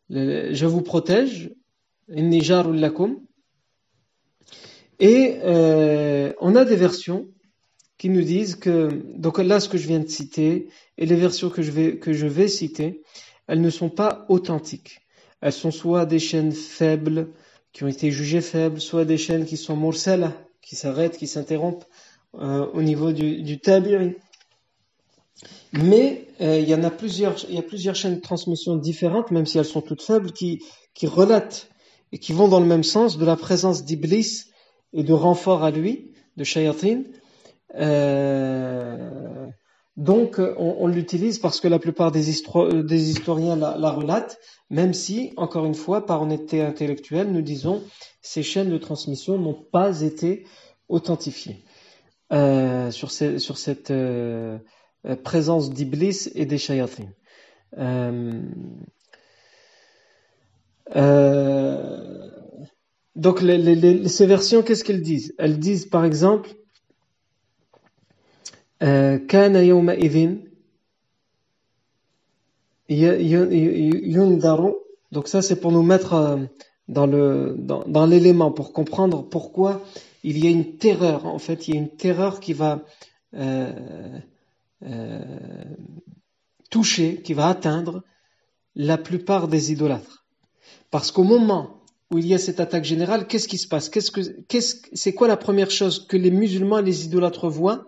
je 0.08 0.66
vous 0.66 0.80
protège, 0.80 1.50
lakum. 2.08 3.20
Et 5.00 5.36
euh, 5.44 6.32
on 6.40 6.56
a 6.56 6.64
des 6.64 6.76
versions 6.76 7.28
qui 7.98 8.08
nous 8.08 8.22
disent 8.22 8.56
que, 8.56 8.88
donc 9.16 9.38
là 9.38 9.60
ce 9.60 9.68
que 9.68 9.76
je 9.76 9.86
viens 9.86 10.00
de 10.00 10.08
citer, 10.08 10.68
et 10.96 11.04
les 11.04 11.16
versions 11.16 11.50
que 11.50 11.60
je 11.60 11.72
vais, 11.72 11.98
que 11.98 12.14
je 12.14 12.26
vais 12.26 12.48
citer, 12.48 13.02
elles 13.46 13.60
ne 13.60 13.70
sont 13.70 13.90
pas 13.90 14.24
authentiques. 14.30 15.02
Elles 15.42 15.52
sont 15.52 15.70
soit 15.70 16.06
des 16.06 16.18
chaînes 16.18 16.52
faibles, 16.52 17.28
qui 17.72 17.84
ont 17.84 17.88
été 17.88 18.10
jugées 18.10 18.40
faibles, 18.40 18.80
soit 18.80 19.04
des 19.04 19.18
chaînes 19.18 19.44
qui 19.44 19.58
sont 19.58 19.76
mursala, 19.76 20.32
qui 20.62 20.74
s'arrêtent, 20.74 21.18
qui 21.18 21.26
s'interrompent 21.26 21.84
euh, 22.38 22.66
au 22.72 22.82
niveau 22.82 23.12
du, 23.12 23.42
du 23.42 23.60
tabi'i. 23.60 24.16
Mais 25.72 26.26
euh, 26.40 26.58
il 26.58 26.68
y 26.68 26.74
en 26.74 26.82
a 26.82 26.90
plusieurs, 26.90 27.36
il 27.48 27.54
y 27.54 27.58
a 27.58 27.62
plusieurs 27.62 27.94
chaînes 27.94 28.16
de 28.16 28.20
transmission 28.20 28.76
différentes, 28.76 29.30
même 29.30 29.46
si 29.46 29.58
elles 29.58 29.64
sont 29.64 29.80
toutes 29.80 30.02
faibles, 30.02 30.32
qui, 30.32 30.60
relatent 31.02 31.68
et 32.12 32.18
qui 32.18 32.32
vont 32.32 32.48
dans 32.48 32.60
le 32.60 32.66
même 32.66 32.82
sens 32.82 33.18
de 33.18 33.24
la 33.24 33.36
présence 33.36 33.84
d'Iblis 33.84 34.44
et 34.92 35.04
de 35.04 35.12
renfort 35.12 35.62
à 35.62 35.70
lui, 35.70 36.12
de 36.36 36.44
shayatin. 36.44 37.02
Euh, 37.76 39.46
donc, 39.96 40.38
on, 40.38 40.76
on 40.80 40.86
l'utilise 40.88 41.38
parce 41.38 41.60
que 41.60 41.68
la 41.68 41.78
plupart 41.78 42.10
des, 42.10 42.22
des 42.22 43.10
historiens 43.10 43.56
la, 43.56 43.76
la, 43.76 43.90
relatent, 43.90 44.38
même 44.70 44.92
si, 44.92 45.32
encore 45.36 45.66
une 45.66 45.74
fois, 45.74 46.04
par 46.04 46.22
honnêteté 46.22 46.62
intellectuelle, 46.62 47.30
nous 47.30 47.42
disons 47.42 47.82
ces 48.22 48.42
chaînes 48.42 48.70
de 48.70 48.78
transmission 48.78 49.38
n'ont 49.38 49.62
pas 49.72 50.02
été 50.02 50.46
authentifiées 50.88 51.64
euh, 52.32 52.92
sur, 52.92 53.10
ce, 53.10 53.38
sur, 53.38 53.58
cette 53.58 53.90
euh, 53.90 54.56
euh 55.04 55.16
présence 55.16 55.70
d'Iblis 55.70 56.28
et 56.36 56.46
des 56.46 56.58
Shayatin. 56.58 57.08
Euh, 57.76 58.40
donc 63.16 63.42
les, 63.42 63.58
les, 63.58 63.74
les, 63.74 64.08
ces 64.08 64.26
versions, 64.26 64.62
qu'est-ce 64.62 64.84
qu'elles 64.84 65.02
disent? 65.02 65.34
Elles 65.38 65.58
disent 65.58 65.86
par 65.86 66.04
exemple 66.04 66.50
Kana. 68.78 69.64
Donc 75.10 75.26
ça 75.26 75.42
c'est 75.42 75.60
pour 75.60 75.72
nous 75.72 75.82
mettre 75.82 76.38
dans 76.86 77.06
l'élément 77.06 77.54
dans, 77.56 77.84
dans 77.84 78.52
pour 78.52 78.72
comprendre 78.72 79.28
pourquoi 79.28 79.82
il 80.22 80.42
y 80.42 80.46
a 80.46 80.50
une 80.50 80.76
terreur 80.76 81.26
en 81.26 81.38
fait 81.38 81.68
il 81.68 81.74
y 81.74 81.76
a 81.76 81.80
une 81.80 81.96
terreur 81.96 82.40
qui 82.40 82.52
va 82.52 82.84
euh, 83.34 84.18
euh, 84.82 85.24
toucher 86.70 87.22
qui 87.22 87.34
va 87.34 87.48
atteindre 87.48 88.02
la 88.74 88.96
plupart 88.96 89.48
des 89.48 89.72
idolâtres. 89.72 90.24
Parce 90.90 91.10
qu'au 91.10 91.24
moment 91.24 91.82
où 92.10 92.18
il 92.18 92.26
y 92.26 92.34
a 92.34 92.38
cette 92.38 92.60
attaque 92.60 92.84
générale 92.84 93.26
qu'est-ce 93.26 93.48
qui 93.48 93.58
se 93.58 93.68
passe? 93.68 93.90
C'est 94.92 95.14
quoi 95.14 95.28
la 95.28 95.36
première 95.36 95.70
chose 95.70 96.06
que 96.06 96.16
les 96.16 96.30
musulmans 96.30 96.78
et 96.78 96.82
les 96.82 97.04
idolâtres 97.04 97.48
voient? 97.48 97.86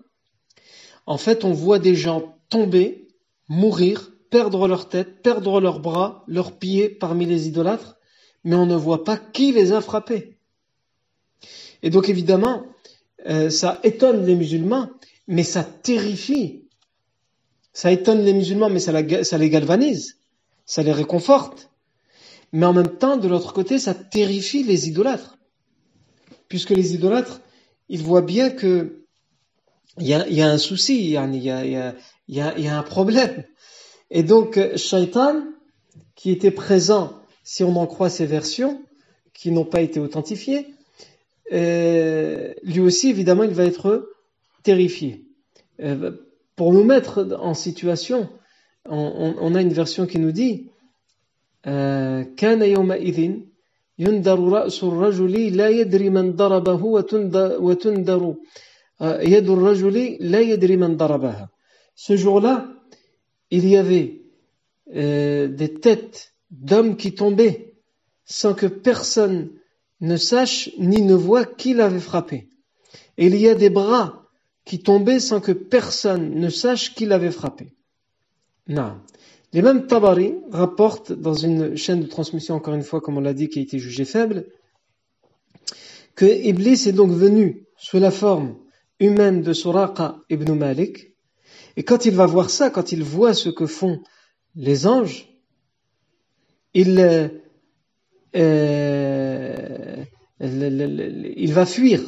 En 1.07 1.19
fait, 1.19 1.45
on 1.45 1.53
voit 1.53 1.79
des 1.79 1.97
gens 1.97 2.37
tomber, 2.49 3.09
mourir, 3.49 4.13
perdre 4.31 4.69
leur 4.69 4.89
tête, 4.89 5.23
perdre 5.23 5.61
leurs 5.61 5.81
bras, 5.81 6.25
leurs 6.29 6.59
pieds 6.59 6.89
parmi 6.89 7.27
les 7.27 7.49
idolâtres, 7.49 7.97
mais 8.45 8.55
on 8.55 8.67
ne 8.67 8.77
voit 8.77 9.05
pas 9.05 9.17
qui 9.17 9.53
les 9.53 9.73
a 9.73 9.81
frappés. 9.81 10.39
Et 11.83 11.91
donc 11.91 12.09
évidemment, 12.09 12.65
euh, 13.27 13.51
ça 13.51 13.81
étonne 13.83 14.25
les 14.25 14.35
musulmans, 14.35 14.91
mais 15.27 15.45
ça 15.45 15.65
terrifie. 15.65 16.65
Ça 17.73 17.91
étonne 17.91 18.23
les 18.23 18.35
musulmans, 18.35 18.69
mais 18.69 18.81
ça, 18.81 18.93
les 18.93 19.51
galvanise, 19.51 20.19
ça 20.67 20.83
les 20.83 20.93
réconforte. 20.93 21.71
Mais 22.53 22.67
en 22.67 22.75
même 22.75 22.99
temps, 22.99 23.17
de 23.17 23.29
l'autre 23.29 23.53
côté, 23.53 23.79
ça 23.79 23.95
terrifie 23.95 24.63
les 24.63 24.89
idolâtres. 24.89 25.39
Puisque 26.49 26.71
les 26.71 26.95
idolâtres, 26.95 27.41
ils 27.89 28.03
voient 28.03 28.23
bien 28.23 28.51
que 28.51 28.99
il 29.99 30.07
y 30.07 30.43
a, 30.43 30.49
un 30.49 30.59
souci, 30.59 30.99
il 31.05 31.11
y 31.11 31.17
a, 31.19 31.23
a, 31.23 31.65
y, 31.65 31.77
a, 32.41 32.59
y 32.59 32.69
a, 32.69 32.79
un 32.79 32.83
problème. 32.83 33.45
Et 34.11 34.23
donc, 34.23 34.59
Shaitan, 34.77 35.45
qui 36.15 36.31
était 36.31 36.51
présent, 36.51 37.21
si 37.45 37.63
on 37.63 37.77
en 37.77 37.87
croit 37.87 38.09
ces 38.09 38.25
versions, 38.25 38.83
qui 39.35 39.51
n'ont 39.51 39.67
pas 39.67 39.83
été 39.83 40.01
authentifiées, 40.01 40.75
euh, 41.53 42.55
lui 42.63 42.81
aussi, 42.81 43.11
évidemment, 43.11 43.43
il 43.43 43.51
va 43.51 43.65
être 43.65 44.11
terrifié. 44.63 45.25
Euh, 45.81 46.13
pour 46.57 46.73
nous 46.73 46.85
mettre 46.85 47.37
en 47.41 47.55
situation, 47.55 48.29
on, 48.87 49.55
a 49.55 49.61
une 49.61 49.73
version 49.73 50.07
qui 50.07 50.19
nous 50.19 50.33
dit 50.33 50.71
euh, 51.67 52.25
ce 61.95 62.17
jour-là, 62.17 62.69
il 63.51 63.69
y 63.69 63.77
avait 63.77 64.23
euh, 64.95 65.49
des 65.49 65.75
têtes 65.75 66.35
d'hommes 66.51 66.97
qui 66.97 67.15
tombaient 67.15 67.75
sans 68.25 68.55
que 68.55 68.67
personne 68.67 69.51
ne 70.03 70.17
sache 70.17 70.71
ni 70.79 71.01
ne 71.01 71.15
voit 71.15 71.47
qui 71.47 71.73
l'avait 71.73 72.01
frappé. 72.01 72.49
Et 73.17 73.27
il 73.27 73.37
y 73.37 73.49
a 73.49 73.55
des 73.55 73.71
bras 73.71 74.27
qui 74.65 74.83
tombaient 74.83 75.21
sans 75.21 75.41
que 75.41 75.53
personne 75.53 76.35
ne 76.35 76.49
sache 76.51 76.95
qui 76.95 77.07
l'avait 77.07 77.31
frappé. 77.31 77.73
Non. 78.69 79.01
Les 79.53 79.63
mêmes 79.63 79.87
Tabari 79.87 80.35
rapportent 80.51 81.13
dans 81.13 81.35
une 81.35 81.77
chaîne 81.77 82.01
de 82.01 82.07
transmission, 82.07 82.57
encore 82.57 82.75
une 82.75 82.83
fois, 82.83 83.01
comme 83.01 83.17
on 83.17 83.21
l'a 83.21 83.35
dit, 83.35 83.49
qui 83.49 83.61
a 83.61 83.63
été 83.63 83.79
jugée 83.79 84.05
faible, 84.05 84.47
que 86.15 86.27
Iblis 86.27 86.89
est 86.89 86.93
donc 86.93 87.13
venu 87.13 87.67
sous 87.77 87.99
la 87.99 88.11
forme 88.11 88.57
humaine 88.99 89.43
de 89.43 89.53
Suraqa 89.53 90.21
ibn 90.31 90.53
Malik. 90.53 91.15
Et 91.77 91.85
quand 91.85 92.07
il 92.07 92.15
va 92.15 92.27
voir 92.27 92.51
ça, 92.51 92.71
quand 92.71 92.93
il 92.93 93.03
voit 93.03 93.35
ce 93.35 93.51
que 93.51 93.67
font 93.67 94.03
les 94.55 94.87
anges, 94.87 95.29
il, 96.75 97.42
euh, 98.37 100.05
il 100.41 101.53
va 101.53 101.67
fuir. 101.67 102.01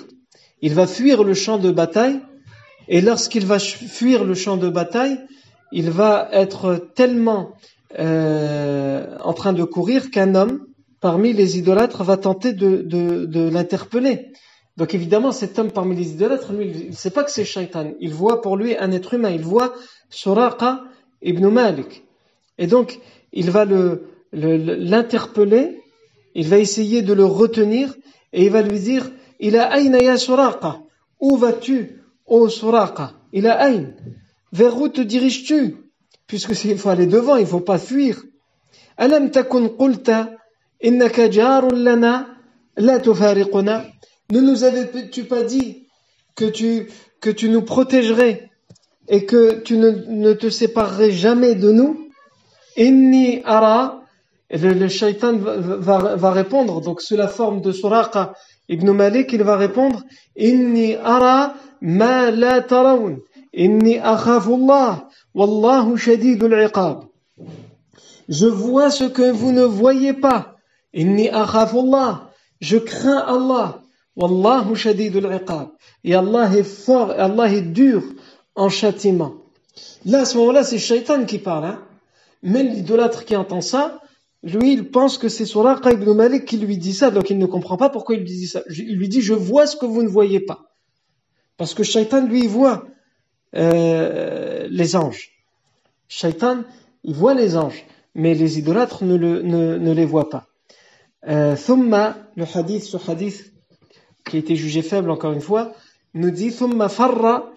Il 0.63 0.75
va 0.75 0.87
fuir 0.87 1.25
le 1.25 1.35
champ 1.35 1.59
de 1.59 1.71
bataille. 1.71 2.21
Et 2.89 3.01
lorsqu'il 3.01 3.47
va 3.47 3.59
fuir 3.59 4.25
le 4.25 4.35
champ 4.35 4.57
de 4.57 4.69
bataille, 4.69 5.19
il 5.73 5.91
va 5.91 6.29
être 6.33 6.89
tellement 6.95 7.53
euh, 7.99 9.17
en 9.21 9.33
train 9.33 9.53
de 9.53 9.65
courir 9.65 10.11
qu'un 10.11 10.35
homme 10.35 10.67
parmi 11.01 11.33
les 11.33 11.59
idolâtres 11.59 12.03
va 12.03 12.17
tenter 12.17 12.53
de, 12.53 13.51
l'interpeller. 13.51 14.33
Donc 14.77 14.95
évidemment, 14.95 15.33
cet 15.33 15.59
homme 15.59 15.71
parmi 15.71 15.95
les 15.95 16.13
idolâtres, 16.13 16.53
lui, 16.53 16.67
il 16.67 16.91
ne 16.91 16.95
sait 16.95 17.11
pas 17.11 17.25
que 17.25 17.31
c'est 17.31 17.45
shaitan. 17.45 17.93
Il 18.01 18.13
voit 18.13 18.41
pour 18.41 18.57
lui 18.57 18.77
un 18.77 18.91
être 18.91 19.15
humain. 19.15 19.31
Il 19.31 19.43
voit 19.43 19.75
Suraqa 20.11 20.83
ibn 21.23 21.47
Malik. 21.49 22.05
Et 22.59 22.67
donc, 22.67 23.01
il 23.33 23.51
va 23.51 23.65
le, 23.65 24.09
l'interpeller, 24.33 25.83
il 26.35 26.49
va 26.49 26.59
essayer 26.59 27.03
de 27.03 27.13
le 27.13 27.25
retenir, 27.25 27.95
et 28.33 28.45
il 28.45 28.51
va 28.51 28.63
lui 28.63 28.81
dire, 28.81 29.11
il 29.41 29.57
a 29.57 29.73
aïna 29.73 29.99
ya. 30.03 30.17
Où 31.21 31.37
vas-tu, 31.37 32.03
ô 32.27 32.49
Suraqa? 32.49 33.13
Il 33.33 33.47
a 33.47 33.55
aïn. 33.61 33.95
Vers 34.53 34.81
où 34.81 34.89
te 34.89 35.01
diriges-tu? 35.01 35.77
Puisque 36.27 36.65
il 36.65 36.79
faut 36.79 36.89
aller 36.89 37.07
devant, 37.07 37.37
il 37.37 37.43
ne 37.43 37.47
faut 37.47 37.61
pas 37.61 37.79
fuir. 37.79 38.23
Alam 38.97 39.31
takun 39.31 39.69
qulta, 39.69 40.33
innaka 40.83 41.29
lana. 41.29 42.29
Ne 42.77 44.41
nous 44.41 44.65
avais-tu 44.65 45.25
pas 45.25 45.43
dit 45.45 45.87
que 46.35 46.45
tu, 46.47 46.89
que 47.21 47.31
tu 47.31 47.49
nous 47.49 47.63
protégerais 47.63 48.51
et 49.09 49.27
que 49.27 49.61
tu 49.61 49.77
ne, 49.77 49.91
ne 50.09 50.33
te 50.33 50.49
séparerais 50.51 51.13
jamais 51.13 51.55
de 51.55 51.71
nous? 51.71 52.09
Inni 52.77 53.43
ara, 53.45 54.04
le, 54.59 54.89
shaitan 54.89 55.37
va, 55.37 56.31
répondre, 56.31 56.81
donc 56.81 57.01
sous 57.01 57.17
la 57.17 57.29
forme 57.29 57.61
de 57.61 57.73
Suraqa 57.73 58.35
ibn 58.69 58.91
Malik, 58.93 59.33
il 59.33 59.43
va 59.43 59.57
répondre 59.57 60.03
Inni 60.37 60.95
ara 60.97 61.55
ma 61.81 62.31
la 62.31 62.65
inni 63.53 63.99
akhafullah, 63.99 65.09
wallahu 65.35 65.97
shadidul 65.97 66.55
iqab. 66.67 67.05
Je 68.29 68.47
vois 68.47 68.91
ce 68.91 69.05
que 69.05 69.31
vous 69.31 69.53
ne 69.53 69.65
voyez 69.65 70.13
pas. 70.13 70.57
Inni 70.93 71.29
akhafullah, 71.29 72.31
je 72.61 72.79
crains 72.79 73.25
Allah. 73.27 73.81
Wallahu 74.17 74.77
shadidul 74.77 75.33
iqab. 75.35 75.71
Et 76.05 76.15
Allah 76.15 76.51
est 76.55 76.63
fort, 76.63 77.11
Allah 77.11 77.53
est 77.53 77.63
dur 77.63 78.03
en 78.55 78.69
châtiment. 78.69 79.35
Là, 80.05 80.21
à 80.21 80.25
ce 80.25 80.37
moment-là, 80.39 80.63
c'est 80.65 80.79
Shaitan 80.79 81.25
qui 81.25 81.39
parle. 81.39 81.65
Hein. 81.65 81.83
Mais 82.43 82.63
l'idolâtre 82.63 83.25
qui 83.25 83.35
entend 83.35 83.61
ça, 83.61 84.01
lui, 84.45 84.75
il 84.75 84.91
pense 84.91 85.17
que 85.17 85.31
c'est 85.31 85.47
Suraqa 85.47 85.93
ibn 85.93 86.13
Malik 86.13 86.45
qui 86.45 86.59
lui 86.59 86.77
dit 86.77 86.93
ça, 86.93 87.11
donc 87.11 87.31
il 87.31 87.39
ne 87.39 87.47
comprend 87.47 87.79
pas 87.79 87.89
pourquoi 87.89 88.15
il 88.15 88.21
lui 88.21 88.29
dit 88.29 88.47
ça. 88.47 88.63
Il 88.69 88.97
lui 88.97 89.09
dit, 89.09 89.23
je 89.23 89.33
vois 89.33 89.67
ce 89.67 89.75
que 89.75 89.87
vous 89.87 90.03
ne 90.03 90.09
voyez 90.09 90.41
pas. 90.41 90.71
Parce 91.57 91.73
que 91.73 91.83
Shaitan, 91.83 92.27
lui, 92.27 92.47
voit 92.47 92.85
euh, 93.57 94.69
les 94.71 94.97
anges. 94.97 95.31
Shaitan, 96.09 96.65
il 97.05 97.15
voit 97.15 97.33
les 97.33 97.57
anges, 97.57 97.87
mais 98.15 98.35
les 98.35 98.59
idolâtres 98.59 99.03
ne, 99.05 99.93
les 99.93 100.05
voient 100.05 100.29
pas. 100.29 100.47
Euh, 101.27 101.57
Thumma, 101.57 102.19
le 102.37 102.45
hadith, 102.45 102.83
ce 102.83 102.99
hadith 103.11 103.51
qui 104.27 104.37
a 104.37 104.41
été 104.41 104.57
jugé 104.57 104.83
faible 104.83 105.11
encore 105.11 105.33
une 105.33 105.41
fois, 105.41 105.73
nous 106.13 106.31
dit 106.31 106.53
Thumma 106.53 106.91
farra 106.91 107.51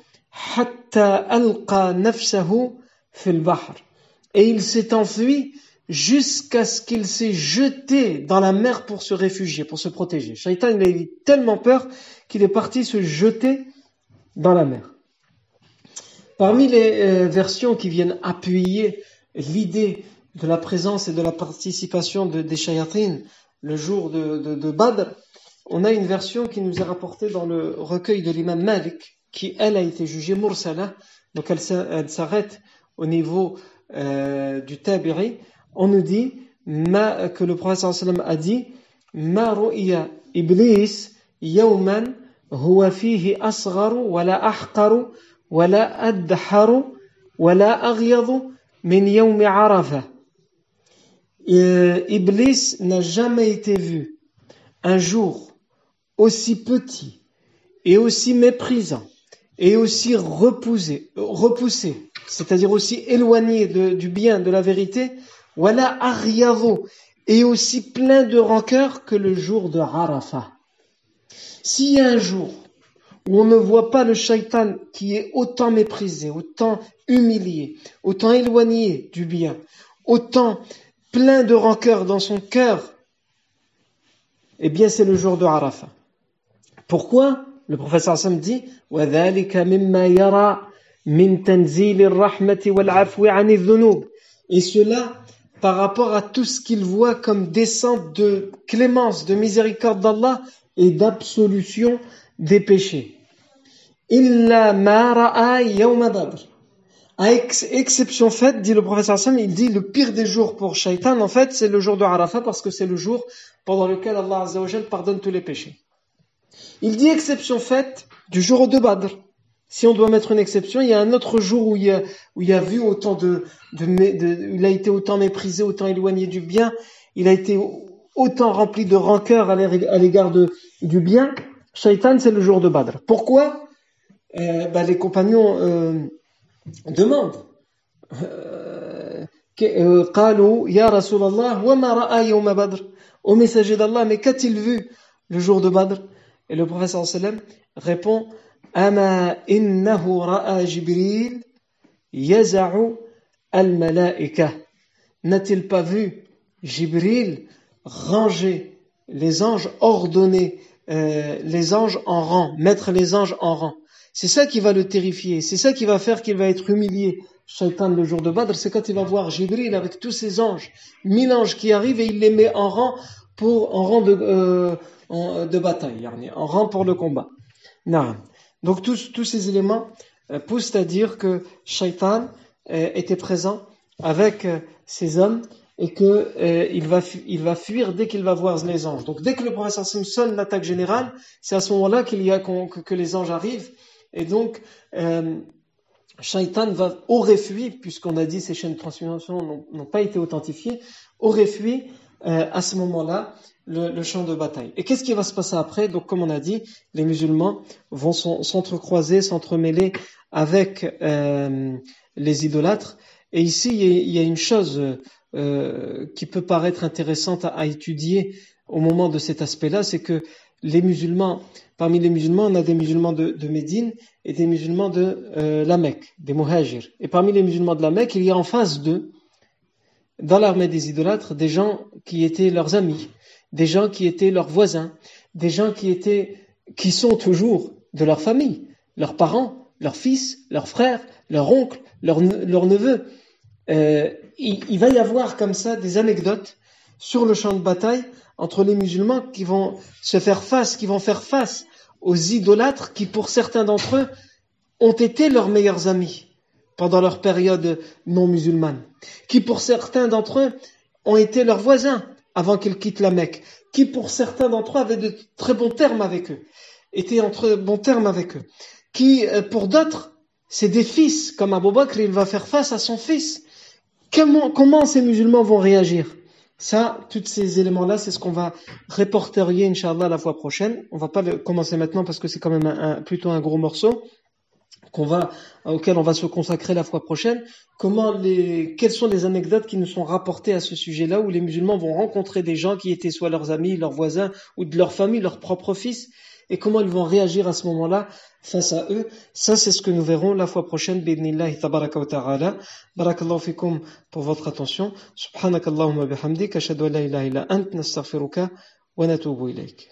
hatta 0.56 1.16
alqa 1.16 1.92
nafsahu 1.92 2.78
fil 3.12 3.42
bahr. 3.42 3.76
Et 4.34 4.50
il 4.50 4.62
s'est 4.62 4.94
enfui 4.94 5.54
jusqu'à 5.90 6.66
ce 6.66 6.82
qu'il 6.82 7.08
s'est 7.08 7.34
jeté 7.34 8.20
dans 8.20 8.40
la 8.40 8.52
mer 8.52 8.86
pour 8.86 9.02
se 9.02 9.14
réfugier, 9.14 9.64
pour 9.64 9.80
se 9.80 9.90
protéger. 9.90 10.36
Shaitan, 10.36 10.70
il 10.70 10.84
a 10.84 10.90
eu 10.90 11.10
tellement 11.26 11.58
peur 11.58 11.88
qu'il 12.28 12.44
est 12.44 12.48
parti 12.48 12.84
se 12.84 13.02
jeter 13.02 13.66
dans 14.36 14.54
la 14.54 14.66
mer. 14.66 14.94
Parmi 16.38 16.68
les 16.68 17.02
euh, 17.02 17.28
versions 17.28 17.76
qui 17.76 17.90
viennent 17.90 18.20
appuyer 18.22 19.04
l'idée 19.34 20.04
de 20.36 20.46
la 20.46 20.58
présence 20.58 21.08
et 21.08 21.14
de 21.14 21.22
la 21.22 21.32
participation 21.32 22.26
de, 22.26 22.42
des 22.42 22.56
shayatines 22.56 23.24
le 23.62 23.76
jour 23.76 24.10
de, 24.10 24.38
de, 24.38 24.76
on 25.70 25.84
a 25.84 25.92
une 25.92 26.06
version 26.06 26.48
qui 26.48 26.62
nous 26.62 26.80
est 26.80 26.84
rapportée 26.84 27.30
dans 27.30 27.46
le 27.46 27.76
recueil 27.78 28.22
de 28.22 28.32
l'imam 28.32 28.62
Malik, 28.62 29.20
qui 29.32 29.56
elle 29.60 29.78
a 29.78 29.82
été 29.82 30.06
jugée 30.06 30.36
mursala, 30.36 30.94
donc 31.34 31.52
elle, 31.52 31.60
s'arrête 31.60 32.62
au 32.98 33.06
niveau 33.06 33.58
euh, 33.94 34.62
du 34.62 34.78
tabiri. 34.78 35.38
On 35.80 35.88
nous 35.88 36.02
dit 36.02 36.34
que 36.66 37.44
le 37.44 37.56
prophète 37.56 38.04
a 38.26 38.36
dit 38.36 38.66
iblis. 40.34 41.10
Iblis 52.10 52.76
n'a 52.80 53.02
jamais 53.02 53.50
été 53.52 53.76
vu 53.76 54.18
un 54.84 54.98
jour 54.98 55.52
aussi 56.18 56.56
petit 56.64 57.22
et 57.86 57.98
aussi 57.98 58.34
méprisant 58.34 59.04
et 59.60 59.76
aussi 59.76 60.16
repoussé 60.16 61.12
c'est-à-dire 62.28 62.72
aussi 62.72 63.04
éloigné 63.08 63.68
du 63.68 64.10
bien, 64.10 64.40
de 64.40 64.52
la 64.52 64.62
vérité, 64.62 65.12
voilà 65.58 65.98
ariavo, 66.02 66.88
et 67.28 67.44
aussi 67.44 67.92
plein 67.92 68.24
de 68.24 68.38
rancœur 68.38 69.04
que 69.04 69.16
le 69.16 69.34
jour 69.36 69.70
de 69.70 69.80
Arafat. 69.80 70.52
S'il 71.64 71.96
y 71.96 72.00
a 72.00 72.08
un 72.08 72.18
jour 72.18 72.54
où 73.28 73.42
on 73.42 73.44
ne 73.44 73.56
voit 73.56 73.92
pas 73.92 74.06
le 74.06 74.14
shaitan 74.14 74.76
qui 74.94 75.16
est 75.16 75.32
autant 75.34 75.70
méprisé, 75.70 76.30
autant 76.30 76.80
humilié, 77.10 77.76
autant 78.04 78.32
éloigné 78.32 79.10
du 79.12 79.26
bien, 79.26 79.58
autant 80.06 80.62
plein 81.12 81.44
de 81.44 81.54
rancœur 81.54 82.06
dans 82.06 82.20
son 82.20 82.40
cœur, 82.40 82.94
eh 84.60 84.70
bien 84.70 84.88
c'est 84.88 85.04
le 85.04 85.16
jour 85.16 85.38
de 85.38 85.46
Arafat. 85.46 85.90
Pourquoi? 86.88 87.44
Le 87.68 87.76
professeur 87.76 88.18
Sam 88.18 88.40
dit 88.40 88.64
et 94.50 94.62
cela 94.62 95.14
par 95.62 95.76
rapport 95.76 96.14
à 96.14 96.22
tout 96.22 96.46
ce 96.46 96.62
qu'il 96.62 96.84
voit 96.84 97.16
comme 97.16 97.48
descente 97.48 98.16
de 98.16 98.52
clémence, 98.68 99.26
de 99.26 99.36
miséricorde 99.36 100.00
d'Allah 100.00 100.42
et 100.76 100.92
d'absolution 100.92 102.00
des 102.40 102.60
péchés. 102.60 103.18
Illa 104.10 104.74
ma 104.74 105.34
À 107.18 107.32
exception 107.32 108.30
faite, 108.30 108.62
dit 108.62 108.74
le 108.74 108.84
professeur 108.84 109.16
Hassan, 109.16 109.40
il 109.40 109.54
dit 109.54 109.70
le 109.70 109.82
pire 109.82 110.14
des 110.14 110.26
jours 110.26 110.56
pour 110.56 110.76
Shaitan, 110.76 111.20
en 111.20 111.28
fait, 111.28 111.52
c'est 111.52 111.68
le 111.68 111.80
jour 111.80 111.98
de 111.98 112.04
Arafat 112.04 112.42
parce 112.42 112.62
que 112.62 112.70
c'est 112.70 112.86
le 112.86 112.96
jour 112.96 113.26
pendant 113.66 113.88
lequel 113.88 114.16
Allah 114.16 114.46
pardonne 114.90 115.20
tous 115.20 115.32
les 115.32 115.42
péchés. 115.42 115.76
Il 116.82 116.96
dit 116.96 117.08
exception 117.08 117.60
faite 117.60 118.08
du 118.30 118.42
jour 118.42 118.68
de 118.68 118.80
Badr. 118.80 119.10
Si 119.70 119.86
on 119.86 119.94
doit 119.94 120.10
mettre 120.10 120.32
une 120.32 120.40
exception, 120.40 120.80
il 120.80 120.88
y 120.88 120.94
a 120.94 121.00
un 121.00 121.12
autre 121.12 121.40
jour 121.42 121.68
où 121.68 121.76
il 121.76 122.04
il 122.38 122.54
a 122.54 122.62
vu 122.62 122.80
autant 122.80 123.16
de, 123.16 123.44
il 123.80 124.66
a 124.66 124.70
été 124.70 124.90
autant 124.90 125.18
méprisé, 125.18 125.62
autant 125.64 125.88
éloigné 125.88 126.26
du 126.26 126.40
bien, 126.40 126.72
il 127.16 127.28
a 127.28 127.34
été 127.34 127.60
autant 128.16 128.54
rempli 128.54 128.86
de 128.86 128.96
rancœur 128.96 129.50
à 129.50 129.56
l'égard 129.56 130.32
du 130.82 131.00
bien. 131.00 131.34
Shaitan, 131.74 132.18
c'est 132.18 132.32
le 132.32 132.42
jour 132.42 132.62
de 132.62 132.70
Badr. 132.70 133.00
Pourquoi? 133.06 133.68
Euh, 134.40 134.68
bah, 134.68 134.84
Les 134.84 134.98
compagnons 134.98 135.58
euh, 135.60 135.94
demandent. 136.88 137.36
Euh, 138.22 139.26
euh. 139.62 140.06
Au 143.24 143.36
messager 143.36 143.78
d'Allah, 143.78 144.06
mais 144.06 144.20
qu'a-t-il 144.20 144.60
vu 144.60 144.90
le 145.30 145.40
jour 145.40 145.62
de 145.62 145.70
Badr? 145.70 146.02
Et 146.50 146.56
le 146.56 146.66
professeur 146.66 147.06
sallam 147.06 147.40
répond 147.76 148.28
أما 148.77 149.37
إنه 149.51 150.25
رأى 150.25 150.65
جبريل 150.65 151.45
يزع 152.13 152.89
الملائكة 153.55 154.53
N'a-t-il 155.25 155.69
pas 155.69 155.83
vu 155.83 156.25
Jibril 156.65 157.47
ranger 157.85 158.77
les 159.09 159.43
anges, 159.43 159.71
ordonner 159.81 160.59
euh, 160.91 161.39
les 161.45 161.75
anges 161.75 162.01
en 162.07 162.23
rang, 162.25 162.57
mettre 162.59 162.91
les 162.91 163.15
anges 163.15 163.37
en 163.41 163.55
rang 163.55 163.75
C'est 164.13 164.27
ça 164.29 164.47
qui 164.47 164.59
va 164.59 164.73
le 164.73 164.89
terrifier, 164.89 165.41
c'est 165.41 165.57
ça 165.57 165.73
qui 165.73 165.85
va 165.85 165.99
faire 166.01 166.23
qu'il 166.23 166.37
va 166.37 166.49
être 166.49 166.71
humilié. 166.71 167.21
Shaitan 167.47 167.89
le 167.89 168.05
jour 168.05 168.21
de 168.21 168.31
Badr, 168.31 168.55
c'est 168.55 168.71
quand 168.71 168.89
il 168.89 168.95
va 168.95 169.05
voir 169.05 169.31
Jibril 169.31 169.75
avec 169.75 170.01
tous 170.01 170.11
ses 170.13 170.41
anges, 170.41 170.73
mille 171.05 171.33
anges 171.33 171.57
qui 171.57 171.73
arrivent 171.73 172.01
et 172.01 172.07
il 172.07 172.19
les 172.19 172.31
met 172.31 172.53
en 172.55 172.69
rang 172.69 172.95
pour 173.37 173.75
en 173.77 173.85
rang 173.85 174.01
de, 174.01 174.17
euh, 174.21 175.47
de 175.47 175.59
bataille, 175.59 176.09
en 176.35 176.47
rang 176.47 176.69
pour 176.69 176.85
le 176.85 176.95
combat. 176.95 177.29
Non. 177.87 178.17
Donc 178.64 178.82
tous, 178.82 179.12
tous 179.12 179.24
ces 179.24 179.50
éléments 179.50 179.88
euh, 180.32 180.40
poussent 180.40 180.76
à 180.76 180.84
dire 180.84 181.18
que 181.18 181.44
Shaitan 181.66 182.28
euh, 182.70 182.90
était 182.96 183.16
présent 183.16 183.66
avec 184.02 184.46
euh, 184.46 184.60
ces 184.86 185.18
hommes 185.18 185.42
et 185.80 185.94
que 185.94 186.34
il 186.74 186.88
va 186.88 187.02
il 187.28 187.42
va 187.44 187.54
fuir 187.56 187.94
dès 187.94 188.08
qu'il 188.08 188.24
va 188.24 188.34
voir 188.34 188.64
les 188.66 188.88
anges. 188.88 189.06
Donc 189.06 189.22
dès 189.22 189.36
que 189.36 189.44
le 189.44 189.54
professeur 189.54 189.86
sonne 189.86 190.36
l'attaque 190.36 190.64
générale, 190.64 191.14
c'est 191.40 191.56
à 191.56 191.60
ce 191.60 191.72
moment-là 191.74 192.02
qu'il 192.04 192.24
y 192.24 192.32
a 192.32 192.40
que, 192.40 192.80
que, 192.80 192.96
les 192.96 193.16
anges 193.16 193.30
arrivent 193.30 193.70
et 194.12 194.26
donc 194.26 194.60
Shaitan 196.20 196.72
va 196.72 196.98
aurait 197.10 197.38
fui 197.38 197.70
puisqu'on 197.70 198.18
a 198.18 198.26
dit 198.26 198.42
ces 198.42 198.56
chaînes 198.56 198.74
de 198.74 198.80
transmission 198.80 199.66
n'ont 199.72 199.86
pas 199.86 200.02
été 200.02 200.18
authentifiées, 200.18 200.80
aurait 201.20 201.46
fui 201.46 201.92
à 202.22 202.64
ce 202.64 202.76
moment-là 202.78 203.36
le, 203.68 204.02
champ 204.04 204.24
de 204.24 204.34
bataille. 204.34 204.72
Et 204.78 204.84
qu'est-ce 204.84 205.04
qui 205.04 205.14
va 205.14 205.24
se 205.24 205.34
passer 205.34 205.56
après? 205.56 205.88
Donc, 205.90 206.06
comme 206.06 206.24
on 206.24 206.30
a 206.30 206.40
dit, 206.40 206.64
les 206.94 207.04
musulmans 207.04 207.62
vont 207.92 208.14
s'entrecroiser, 208.14 209.22
s'entremêler 209.22 209.92
avec 210.32 210.86
euh, 211.02 211.78
les 212.16 212.46
idolâtres. 212.46 212.98
Et 213.34 213.42
ici, 213.42 213.70
il 213.70 214.10
y 214.10 214.20
a, 214.20 214.24
une 214.24 214.38
chose 214.38 214.82
euh, 215.36 216.06
qui 216.16 216.26
peut 216.26 216.42
paraître 216.42 216.84
intéressante 216.84 217.44
à, 217.46 217.66
étudier 217.66 218.36
au 218.68 218.80
moment 218.80 219.10
de 219.10 219.20
cet 219.20 219.42
aspect-là, 219.42 219.84
c'est 219.84 220.00
que 220.00 220.24
les 220.64 220.82
musulmans, 220.82 221.42
parmi 221.78 222.00
les 222.00 222.10
musulmans, 222.10 222.48
on 222.48 222.56
a 222.56 222.64
des 222.64 222.74
musulmans 222.74 223.14
de, 223.14 223.48
Médine 223.48 223.94
et 224.26 224.34
des 224.34 224.48
musulmans 224.48 224.90
de 224.90 225.30
euh, 225.38 225.66
la 225.66 225.78
Mecque, 225.78 226.14
des 226.20 226.34
muhajirs. 226.34 226.88
Et 227.00 227.08
parmi 227.08 227.32
les 227.32 227.44
musulmans 227.44 227.76
de 227.76 227.82
la 227.82 227.92
Mecque, 227.92 228.16
il 228.16 228.24
y 228.24 228.32
a 228.32 228.38
en 228.38 228.44
face 228.44 228.82
d'eux, 228.82 229.12
dans 230.22 230.40
l'armée 230.40 230.68
des 230.68 230.90
idolâtres, 230.90 231.36
des 231.36 231.48
gens 231.48 231.82
qui 232.06 232.24
étaient 232.24 232.50
leurs 232.50 232.74
amis, 232.74 233.10
des 233.52 233.66
gens 233.66 233.90
qui 233.90 234.08
étaient 234.08 234.32
leurs 234.32 234.50
voisins, 234.50 234.92
des 235.36 235.50
gens 235.50 235.72
qui 235.72 235.90
étaient, 235.90 236.48
qui 236.76 236.92
sont 236.92 237.16
toujours 237.16 237.74
de 237.94 238.06
leur 238.06 238.22
famille, 238.22 238.68
leurs 238.96 239.16
parents, 239.16 239.70
leurs 239.80 239.96
fils, 239.96 240.40
leurs 240.50 240.68
frères, 240.68 241.02
leurs 241.30 241.52
oncles, 241.52 241.80
leurs, 242.02 242.22
neveux. 242.22 243.06
Euh, 243.70 244.12
il, 244.38 244.80
va 244.80 244.90
y 244.90 245.00
avoir 245.00 245.38
comme 245.38 245.54
ça 245.54 245.76
des 245.76 245.98
anecdotes 245.98 246.58
sur 246.98 247.26
le 247.26 247.34
champ 247.34 247.54
de 247.54 247.60
bataille 247.60 248.04
entre 248.38 248.64
les 248.64 248.76
musulmans 248.76 249.22
qui 249.22 249.44
vont 249.44 249.78
se 250.02 250.20
faire 250.20 250.44
face, 250.44 250.78
qui 250.78 250.86
vont 250.86 251.00
faire 251.00 251.24
face 251.24 251.66
aux 252.02 252.16
idolâtres 252.16 252.94
qui, 252.94 253.06
pour 253.06 253.30
certains 253.30 253.64
d'entre 253.64 253.96
eux, 253.96 254.08
ont 254.80 254.94
été 254.94 255.30
leurs 255.30 255.50
meilleurs 255.50 255.88
amis 255.88 256.28
pendant 256.76 257.02
leur 257.02 257.22
période 257.22 257.80
non 258.06 258.28
musulmane, 258.28 258.84
qui 259.28 259.42
pour 259.42 259.62
certains 259.62 260.08
d'entre 260.08 260.40
eux 260.40 260.54
ont 261.06 261.18
été 261.18 261.44
leurs 261.44 261.60
voisins 261.60 262.04
avant 262.38 262.60
qu'ils 262.60 262.78
quittent 262.78 263.00
la 263.00 263.10
Mecque, 263.10 263.42
qui 263.74 263.86
pour 263.86 264.12
certains 264.12 264.48
d'entre 264.48 264.78
eux 264.78 264.82
avaient 264.82 264.96
de 264.96 265.18
très 265.38 265.56
bons 265.56 265.72
termes 265.72 266.04
avec 266.04 266.30
eux, 266.30 266.42
étaient 266.94 267.20
en 267.20 267.32
très 267.32 267.58
bons 267.58 267.80
termes 267.80 268.06
avec 268.06 268.38
eux, 268.38 268.44
qui 268.94 269.26
euh, 269.26 269.42
pour 269.42 269.68
d'autres, 269.68 270.14
c'est 270.48 270.70
des 270.70 270.84
fils, 270.84 271.32
comme 271.32 271.56
Abu 271.56 271.72
Bakr, 271.72 272.00
il 272.00 272.12
va 272.12 272.28
faire 272.28 272.48
face 272.48 272.72
à 272.72 272.78
son 272.78 272.96
fils. 272.96 273.42
Comment, 274.12 274.86
ces 274.86 275.02
musulmans 275.02 275.42
vont 275.42 275.58
réagir? 275.58 276.16
Ça, 276.60 277.00
tous 277.10 277.26
ces 277.26 277.60
éléments-là, 277.60 277.98
c'est 277.98 278.12
ce 278.12 278.20
qu'on 278.20 278.32
va 278.32 278.54
réporterier, 278.88 279.68
Inch'Allah, 279.68 280.08
la 280.08 280.20
fois 280.20 280.38
prochaine. 280.38 280.86
On 280.92 280.98
va 280.98 281.08
pas 281.08 281.24
commencer 281.24 281.76
maintenant 281.76 282.04
parce 282.04 282.20
que 282.20 282.28
c'est 282.28 282.40
quand 282.40 282.52
même 282.52 283.04
plutôt 283.04 283.32
un 283.32 283.42
gros 283.42 283.58
morceau 283.58 284.04
qu'on 284.92 285.06
va, 285.06 285.30
auquel 285.66 285.98
on 285.98 286.02
va 286.02 286.14
se 286.14 286.26
consacrer 286.26 286.74
la 286.74 286.84
fois 286.84 287.04
prochaine, 287.04 287.44
comment 287.78 288.12
les, 288.12 288.76
quelles 288.76 288.92
sont 288.92 289.08
les 289.08 289.26
anecdotes 289.26 289.66
qui 289.66 289.78
nous 289.78 289.86
sont 289.86 290.04
rapportées 290.04 290.54
à 290.54 290.60
ce 290.60 290.76
sujet-là 290.76 291.20
où 291.20 291.30
les 291.30 291.42
musulmans 291.42 291.78
vont 291.78 291.94
rencontrer 291.94 292.42
des 292.42 292.56
gens 292.56 292.78
qui 292.78 292.92
étaient 292.92 293.12
soit 293.12 293.30
leurs 293.30 293.52
amis, 293.52 293.78
leurs 293.78 293.92
voisins 293.92 294.32
ou 294.56 294.66
de 294.66 294.78
leur 294.78 294.94
famille, 294.94 295.22
leurs 295.22 295.40
propres 295.40 295.74
fils, 295.74 296.10
et 296.50 296.58
comment 296.58 296.80
ils 296.80 296.88
vont 296.88 297.04
réagir 297.04 297.48
à 297.48 297.54
ce 297.54 297.68
moment-là 297.68 298.08
face 298.42 298.72
à 298.72 298.88
eux? 298.90 299.08
Ça, 299.34 299.58
c'est 299.58 299.74
ce 299.74 299.82
que 299.82 299.92
nous 299.92 300.02
verrons 300.02 300.34
la 300.34 300.48
fois 300.48 300.66
prochaine. 300.66 301.02
Bidnillahi 301.02 301.60
tabaraka 301.60 302.00
wa 302.00 302.06
ta'ala. 302.06 302.58
Barakallahu 302.96 303.40
fikum 303.40 303.82
pour 304.12 304.24
votre 304.24 304.48
attention. 304.48 304.94
Subhanakallahumma 305.16 306.06
bihamdik. 306.06 306.56
Ashadu 306.56 306.88
la 306.88 307.02
ilaha 307.02 307.26
illa 307.26 307.46
ant. 307.50 307.74
Nastaghfiruka 307.74 308.50
wa 308.96 309.08
natubu 309.08 309.50
ilayk. 309.50 309.90